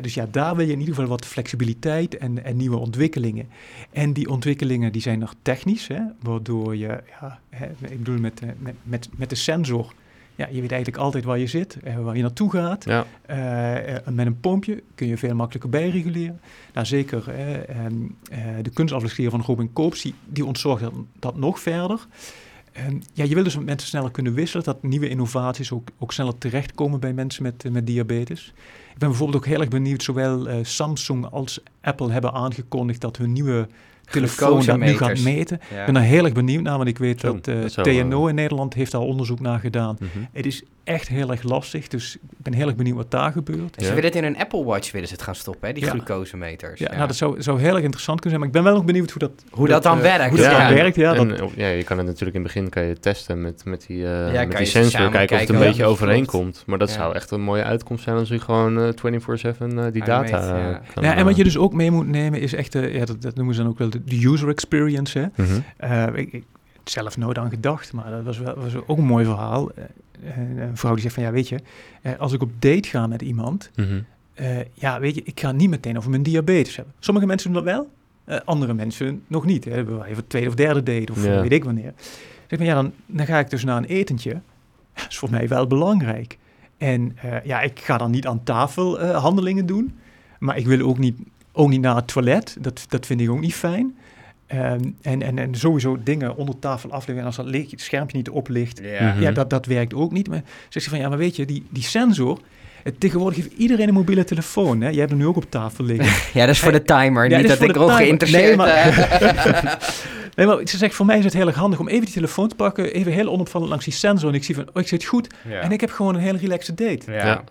[0.00, 3.48] Dus ja, daar wil je in ieder geval wat flexibiliteit en, en nieuwe ontwikkelingen.
[3.90, 8.40] En die ontwikkelingen die zijn nog technisch, hè, waardoor je, ja, hè, ik bedoel met,
[8.58, 9.92] met, met, met de sensor
[10.40, 12.84] ja, je weet eigenlijk altijd waar je zit, uh, waar je naartoe gaat.
[12.84, 13.06] Ja.
[13.30, 16.40] Uh, met een pompje kun je veel makkelijker bijreguleren.
[16.72, 17.94] Nou, zeker ehm,
[18.62, 22.06] de kunstaflevering van Robin Koops, die, die ontzorgt dat, dat nog verder.
[22.80, 26.38] Ehm, ja, je wil dus mensen sneller kunnen wisselen, dat nieuwe innovaties ook, ook sneller
[26.38, 28.52] terechtkomen bij mensen met, met diabetes.
[28.92, 33.32] Ik ben bijvoorbeeld ook heel erg benieuwd, zowel Samsung als Apple hebben aangekondigd dat hun
[33.32, 33.68] nieuwe
[34.10, 35.56] telefoon dat nu gaat meten.
[35.56, 38.34] Ik ben daar heel erg benieuwd naar, want ik weet dat, uh, dat TNO in
[38.34, 39.96] Nederland heeft daar onderzoek naar gedaan.
[40.00, 41.88] Mm Het is echt heel erg lastig.
[41.88, 43.74] Dus ik ben heel erg benieuwd wat daar gebeurt.
[43.78, 45.74] Ze willen het in een Apple Watch willen ze het gaan stoppen, hè?
[45.74, 45.90] die ja.
[45.90, 46.80] glucosemeters.
[46.80, 48.38] Ja, Nou, dat zou, zou heel erg interessant kunnen zijn.
[48.38, 50.28] Maar ik ben wel nog benieuwd hoe dat, hoe dat, dan uh, werkt.
[50.28, 51.14] Hoe dat dan werkt, ja.
[51.14, 54.02] En, ja, je kan het natuurlijk in het begin kan je testen met, met die,
[54.02, 55.10] uh, met die sensor.
[55.10, 56.62] Kijken of het een beetje overeenkomt.
[56.66, 61.14] Maar dat zou echt een mooie uitkomst zijn als je gewoon 24-7 die data Ja,
[61.14, 63.62] en wat je dus ook mee moet nemen is echt, ja, dat, dat noemen ze
[63.62, 65.18] dan ook wel de user experience.
[65.18, 65.26] Hè?
[65.36, 66.14] Mhm.
[66.14, 66.44] ik, ik
[66.84, 69.70] zelf nooit aan gedacht, maar dat was, wel, was ook een mooi verhaal.
[70.24, 71.58] Eh, een vrouw die zegt van ja, weet je,
[72.02, 74.04] eh, als ik op date ga met iemand, mm
[74.74, 76.94] ja, weet je, ik ga niet meteen over mijn diabetes hebben.
[76.98, 77.90] Sommige mensen doen dat wel,
[78.44, 79.64] andere mensen nog niet.
[79.64, 79.70] Hè.
[79.70, 81.92] Hebben even tweede of derde date of weet ik wanneer.
[82.46, 84.40] Zeg maar ja, dan, dan ga ik dus naar een etentje.
[84.94, 86.38] Dat is voor mij wel belangrijk.
[86.76, 89.98] En ja, ik ga dan niet aan tafel handelingen doen,
[90.38, 91.18] maar ik wil ook niet,
[91.52, 92.56] ook niet naar het toilet.
[92.60, 93.96] Dat, dat vind ik ook niet fijn.
[94.46, 97.18] Ehm, en, en, en sowieso dingen onder tafel afleggen.
[97.18, 99.12] En als dat licht, het schermpje niet oplicht, Ja.
[99.12, 99.22] Mhm.
[99.22, 100.28] ja, dat, dat werkt ook niet.
[100.28, 102.38] Maar zegt ze van, ja, maar weet je, die, die sensor...
[102.98, 104.80] Tegenwoordig heeft iedereen een mobiele telefoon.
[104.80, 104.88] Hè?
[104.88, 106.06] Jij hebt hem nu ook op tafel liggen.
[106.40, 107.30] Ja, dat is voor de timer.
[107.30, 107.90] Ja, niet dat ik voor de timer.
[107.92, 108.46] ongeïnteresseerd...
[108.46, 109.78] Nee, maar-
[110.36, 112.48] Nee, maar ze zegt, voor mij is het heel erg handig om even die telefoon
[112.48, 112.92] te pakken.
[112.92, 114.28] Even heel onopvallend langs die sensor.
[114.28, 115.26] En ik zie van, oh, ik zit goed.
[115.48, 115.60] ja.
[115.60, 117.12] En ik heb gewoon een hele relaxed date.
[117.12, 117.44] ja.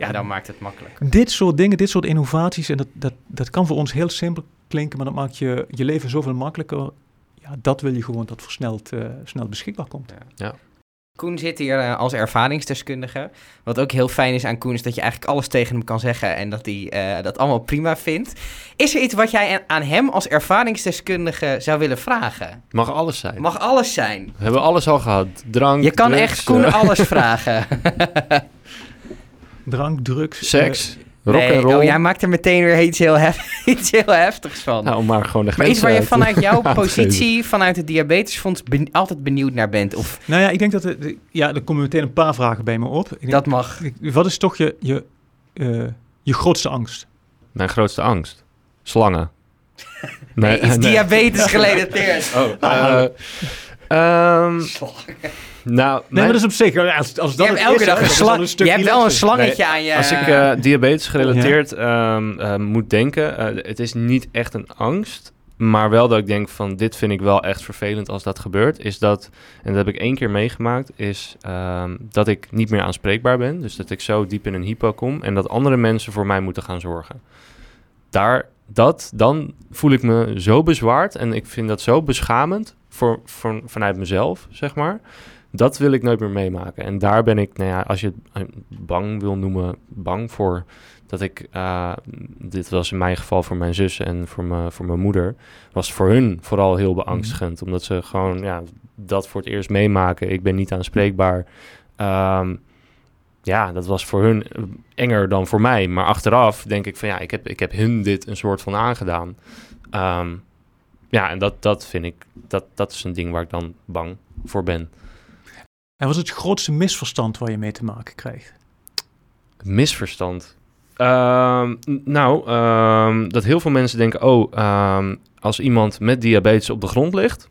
[0.00, 0.06] Ja.
[0.06, 1.12] En dan maakt het makkelijk.
[1.12, 4.44] Dit soort dingen, dit soort innovaties, en dat, dat, dat kan voor ons heel simpel
[4.68, 6.90] klinken, maar dat maakt je, je leven zoveel makkelijker.
[7.34, 10.12] Ja, dat wil je gewoon dat versneld eh, snel beschikbaar komt.
[11.18, 13.30] Koen zit hier eh, als ervaringsdeskundige.
[13.64, 16.00] Wat ook heel fijn is aan Koen is dat je eigenlijk alles tegen hem kan
[16.00, 18.32] zeggen en dat hij eh, dat allemaal prima vindt.
[18.76, 22.62] Is er iets wat jij aan- hem als ervaringsdeskundige zou willen vragen?
[22.70, 23.40] Mag alles zijn.
[23.40, 24.24] Mag alles zijn.
[24.36, 25.26] We hebben alles al gehad.
[25.50, 27.66] Drank, Je kan drugs, echt Koen alles vragen.
[29.70, 30.48] Drank, drugs.
[30.48, 31.74] seks, rock nee, en roll.
[31.74, 34.84] oh, jij maakt er meteen weer iets heel, hef- iets heel heftigs van.
[34.84, 38.62] Nou, maar gewoon de maar iets waar je uit- vanuit jouw positie, vanuit het diabetesfonds,
[38.62, 39.94] ben- altijd benieuwd naar bent.
[39.94, 40.82] Of eh, Nou ja, ik denk dat...
[40.82, 43.12] het- ja, er komen meteen een paar vragen bij me op.
[43.12, 43.80] Ik denk, dat mag.
[43.80, 45.04] ik- wat is toch je, je,
[45.52, 45.82] eh,
[46.22, 47.06] je grootste angst?
[47.52, 48.44] Mijn grootste angst.
[48.82, 49.30] Slangen.
[50.34, 52.32] Nee, is diabetes gerelateerd.
[52.36, 52.44] Oh,
[53.00, 53.04] eh,
[53.90, 54.58] ehm, nou,
[55.64, 56.76] Nee, mijn- maar dat is op zich...
[56.96, 58.48] Als, als Je hebt elke is, dag een slang.
[58.56, 59.96] Je hebt wel een slangetje aan je.
[59.96, 64.68] als ik eh, diabetes gerelateerd ehm, eh, moet denken, eh, het is niet echt een
[64.76, 68.38] angst, maar wel dat ik denk van dit vind ik wel echt vervelend als dat
[68.38, 69.30] gebeurt, is dat,
[69.62, 73.60] en dat heb ik één keer meegemaakt, is ehm, dat ik niet meer aanspreekbaar ben.
[73.60, 76.40] Dus dat ik zo diep in een hypo kom en dat andere mensen voor mij
[76.40, 77.20] moeten gaan zorgen.
[78.10, 83.20] Daar, dat, dan voel ik me zo bezwaard en ik vind dat zo beschamend voor,
[83.24, 85.00] voor, vanuit mezelf, zeg maar.
[85.52, 86.84] Dat wil ik nooit meer meemaken.
[86.84, 90.64] En daar ben ik, nou ja, als je het eh, bang wil noemen, bang voor.
[91.06, 91.92] Dat ik, eh,
[92.38, 95.34] dit was in mijn geval voor mijn zus en voor, me, voor mijn moeder,
[95.72, 97.62] was voor hun vooral heel beangstigend.
[97.62, 98.62] Omdat ze gewoon, ja,
[98.94, 100.30] dat voor het eerst meemaken.
[100.30, 101.46] Ik ben niet aanspreekbaar.
[101.96, 102.54] Ehm,
[103.42, 104.62] ja, dat was voor hun eh,
[104.94, 105.88] enger dan voor mij.
[105.88, 108.74] Maar achteraf denk ik van ja, ik heb, ik heb hun dit een soort van
[108.74, 109.36] aangedaan.
[109.90, 110.36] Ehm,
[111.08, 114.16] ja, en dat, dat vind ik, dat, dat is een ding waar ik dan bang
[114.44, 114.90] voor ben.
[115.96, 118.54] En wat is het grootste misverstand waar je mee te maken krijgt?
[119.62, 120.56] Misverstand.
[120.96, 121.74] Ehm,
[122.04, 124.52] nou, ehm, dat heel veel mensen denken: oh,
[125.38, 127.48] als iemand met diabetes op de grond ligt,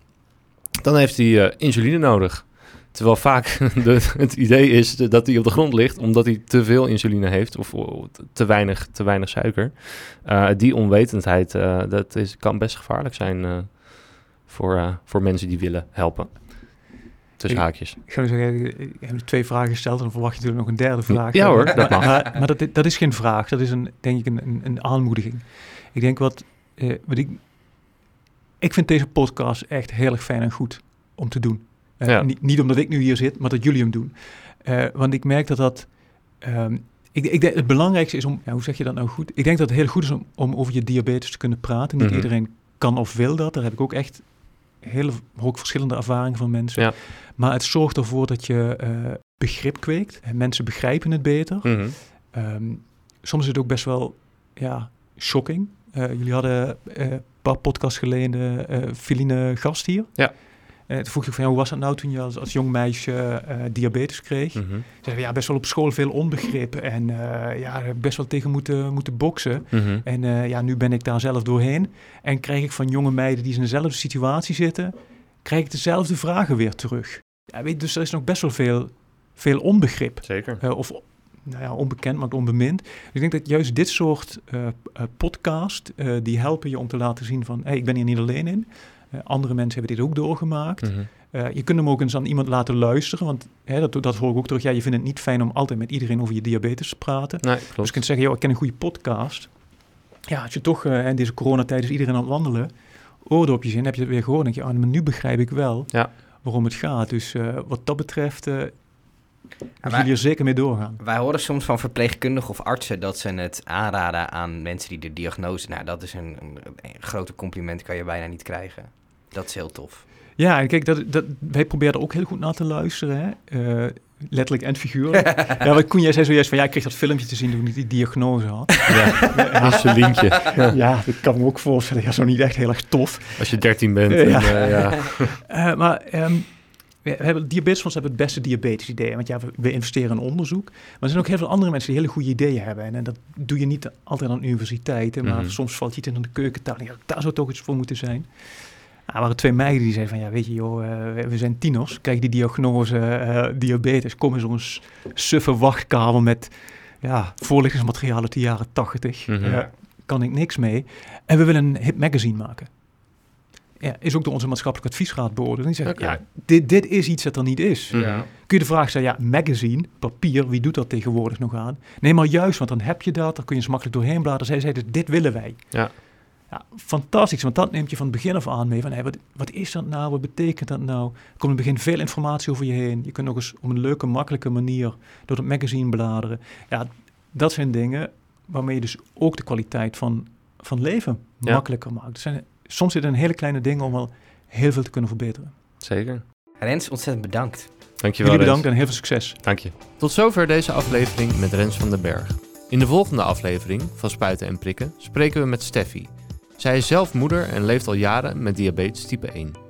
[0.81, 2.45] dan heeft hij eh, insuline nodig.
[2.99, 6.63] Terwijl vaak de, het idee is dat hij op de grond ligt omdat hij te
[6.63, 7.73] veel insuline heeft of,
[8.33, 9.71] te, weinig, te weinig suiker.
[10.23, 13.57] Eh, die onwetendheid, eh, dat is, kan best gevaarlijk zijn eh,
[14.45, 16.27] voor, voor mensen die willen helpen.
[17.35, 17.95] Tussen Ik- haakjes.
[18.05, 20.69] Ik ga nu zeggen, ik heb nu twee vragen gesteld en dan verwacht je natuurlijk
[20.69, 21.33] nog een derde vraag.
[21.33, 22.05] Ja hoor, dat mag.
[22.05, 24.83] Maar, maar dat, dat is geen vraag, dat is een, denk ik een, een, een
[24.83, 25.35] aanmoediging.
[25.91, 26.43] Ik denk wat,
[27.05, 27.29] wat ik...
[28.59, 30.81] Ik vind deze podcast echt heel erg fijn en goed
[31.15, 31.67] om te doen.
[31.99, 32.21] Eh, Ja.
[32.21, 34.13] niet, niet omdat ik nu hier zit, maar dat jullie hem doen.
[34.63, 35.87] Eh, want ik merk dat dat...
[36.39, 36.77] ehm,
[37.11, 38.41] ik, ik denk het belangrijkste is om...
[38.45, 39.31] Ja, hoe zeg je dat nou goed?
[39.35, 41.97] Ik denk dat het heel goed is om, om over je diabetes te kunnen praten.
[41.97, 42.15] Niet Mhm.
[42.15, 43.53] iedereen kan of wil dat.
[43.53, 44.21] Daar heb ik ook echt
[44.79, 46.81] hele ook verschillende ervaringen van mensen.
[46.83, 46.93] Ja.
[47.35, 48.89] Maar het zorgt ervoor dat je eh,
[49.37, 50.19] begrip kweekt.
[50.23, 51.59] En mensen begrijpen het beter.
[51.63, 51.87] Mhm.
[52.31, 52.63] Ehm,
[53.21, 54.17] soms is het ook best wel
[54.53, 55.67] ja, shocking.
[55.93, 60.03] Jullie hadden een paar podcasts geleden Feline gast hier.
[60.13, 60.33] Ja.
[60.89, 62.69] Eh, toen vroeg je van, ja, hoe was dat nou toen je als, als jong
[62.69, 64.51] meisje eh, diabetes kreeg?
[64.51, 66.75] Ze Zei, ja, best wel op school veel onbegrip.
[66.75, 69.65] En eh, ja, ik best wel tegen moeten, moeten boksen.
[69.69, 69.99] Mhm.
[70.03, 71.91] En ja, nu ben ik daar zelf doorheen.
[72.21, 74.95] En krijg ik van jonge meiden die in dezelfde situatie zitten,
[75.41, 77.21] krijg ik dezelfde vragen weer terug.
[77.45, 78.89] Ja, weet, dus er is nog best wel veel,
[79.33, 80.19] veel onbegrip.
[80.21, 80.75] Zeker.
[80.75, 80.91] Of
[81.43, 82.83] nou ja, onbekend, maar onbemind.
[82.83, 84.67] Dus ik denk dat juist dit soort eh,
[85.17, 88.47] podcast, die helpen je om te laten zien van, hey, ik ben hier niet alleen
[88.47, 88.67] in.
[89.09, 90.81] Eh, andere mensen hebben dit ook doorgemaakt.
[90.91, 91.01] Mhm.
[91.31, 94.31] Eh, je kunt hem ook eens aan iemand laten luisteren, want hè, dat, dat hoor
[94.31, 94.61] ik ook terug.
[94.63, 97.39] Ja, je vindt het niet fijn om altijd met iedereen over je diabetes te praten.
[97.41, 99.49] Nee, Dus je kunt zeggen, joh, ik ken een goede podcast.
[100.21, 102.69] Ja, als je toch eh, in deze coronatijd is iedereen aan het wandelen,
[103.23, 104.43] oordopjes in, heb je het weer gehoord.
[104.43, 106.11] Dan denk je, ah, maar nu begrijp ik wel Ja.
[106.41, 107.09] waarom het gaat.
[107.09, 108.71] Dus eh, wat dat betreft, eh wij-
[109.97, 110.97] jullie er zeker mee doorgaan.
[111.03, 115.13] Wij horen soms van verpleegkundigen of artsen dat ze het aanraden aan mensen die de
[115.13, 115.69] diagnose...
[115.69, 118.83] Nou, dat is een, een, een grote compliment, kan je bijna niet krijgen.
[119.29, 120.05] Dat is heel tof.
[120.35, 123.35] Ja, en kijk, dat, dat, wij proberen er ook heel goed naar te luisteren.
[123.45, 123.59] Hè?
[123.85, 123.91] Eh,
[124.29, 125.27] letterlijk en figuurlijk.
[125.65, 127.67] ja, wat Koen, jij zei zojuist van, ja, ik kreeg dat filmpje te zien toen
[127.67, 128.73] ik die diagnose had.
[128.73, 130.41] Ja, insulientje.
[130.75, 132.03] ja, dat kan me ook voorstellen.
[132.03, 133.19] Ja, zo niet echt heel erg tof.
[133.39, 134.11] Als je 13 bent.
[134.11, 134.19] Ja.
[134.19, 134.97] En, eh, ja.
[135.47, 136.33] Eh, maar ehm,
[137.01, 139.15] we we hebben, Diabetesfonds hebben het beste diabetes ideeën.
[139.15, 140.69] Want ja, we, we investeren in onderzoek.
[140.71, 142.85] Maar er zijn ook heel veel andere mensen die hele goede ideeën hebben.
[142.85, 145.23] En, en dat doe je niet altijd aan universiteiten.
[145.25, 145.49] Maar Mhm.
[145.49, 146.85] soms valt je het in de keukentafel.
[146.85, 148.25] Ja, daar zou toch iets voor moeten zijn.
[149.13, 150.89] Er waren twee meiden die zeiden van, ja, weet je joh, uh,
[151.27, 152.01] we zijn tieners.
[152.01, 154.15] Krijg die diagnose uh, diabetes.
[154.15, 154.59] Kom in zo'n
[155.13, 156.49] suffe wachtkamer met
[156.99, 159.27] ja, voorlichtingsmateriaal uit de jaren tachtig.
[159.27, 159.65] Mm -hmm.
[160.05, 160.85] kan ik niks mee.
[161.25, 162.67] En we willen een hip magazine maken.
[163.79, 165.67] Ja, is ook door onze maatschappelijke adviesraad beoordeeld.
[165.67, 166.09] Die zegt, okay.
[166.09, 167.89] ja, dit, dit is iets dat er niet is.
[167.89, 168.25] Ja.
[168.45, 171.77] Kun je de vraag stellen, ja, magazine, papier, wie doet dat tegenwoordig nog aan?
[171.99, 174.45] Nee, maar juist, want dan heb je dat, dan kun je eens makkelijk doorheen bladeren.
[174.45, 175.55] Zij zeiden, dit willen wij.
[175.69, 175.91] Ja.
[176.51, 178.81] Ja, fantastisch, want dat neemt je van het begin af aan mee.
[178.81, 180.11] Van, hey, wat, wat is dat nou?
[180.11, 181.05] Wat betekent dat nou?
[181.13, 183.01] Er komt in het begin veel informatie over je heen.
[183.05, 184.93] Je kunt nog eens op een leuke, makkelijke manier
[185.25, 186.39] door het magazine bladeren.
[186.69, 186.87] Ja,
[187.31, 188.11] dat zijn dingen
[188.45, 190.27] waarmee je dus ook de kwaliteit van,
[190.59, 191.53] van leven Ja.
[191.53, 192.19] makkelijker maakt.
[192.19, 194.09] Zijn, soms zitten een hele kleine dingen om wel
[194.45, 195.53] heel veel te kunnen verbeteren.
[195.77, 196.21] Zeker.
[196.59, 197.69] Rens, ontzettend bedankt.
[197.95, 198.61] Dankjewel, Jullie Rens.
[198.61, 199.35] bedankt en heel veel succes.
[199.41, 199.71] Dank je.
[199.97, 202.35] Tot zover deze aflevering met Rens van den Berg.
[202.69, 206.07] In de volgende aflevering van Spuiten en Prikken spreken we met Steffi.
[206.59, 209.68] Zij is zelf moeder en leeft al jaren met diabetes type 1.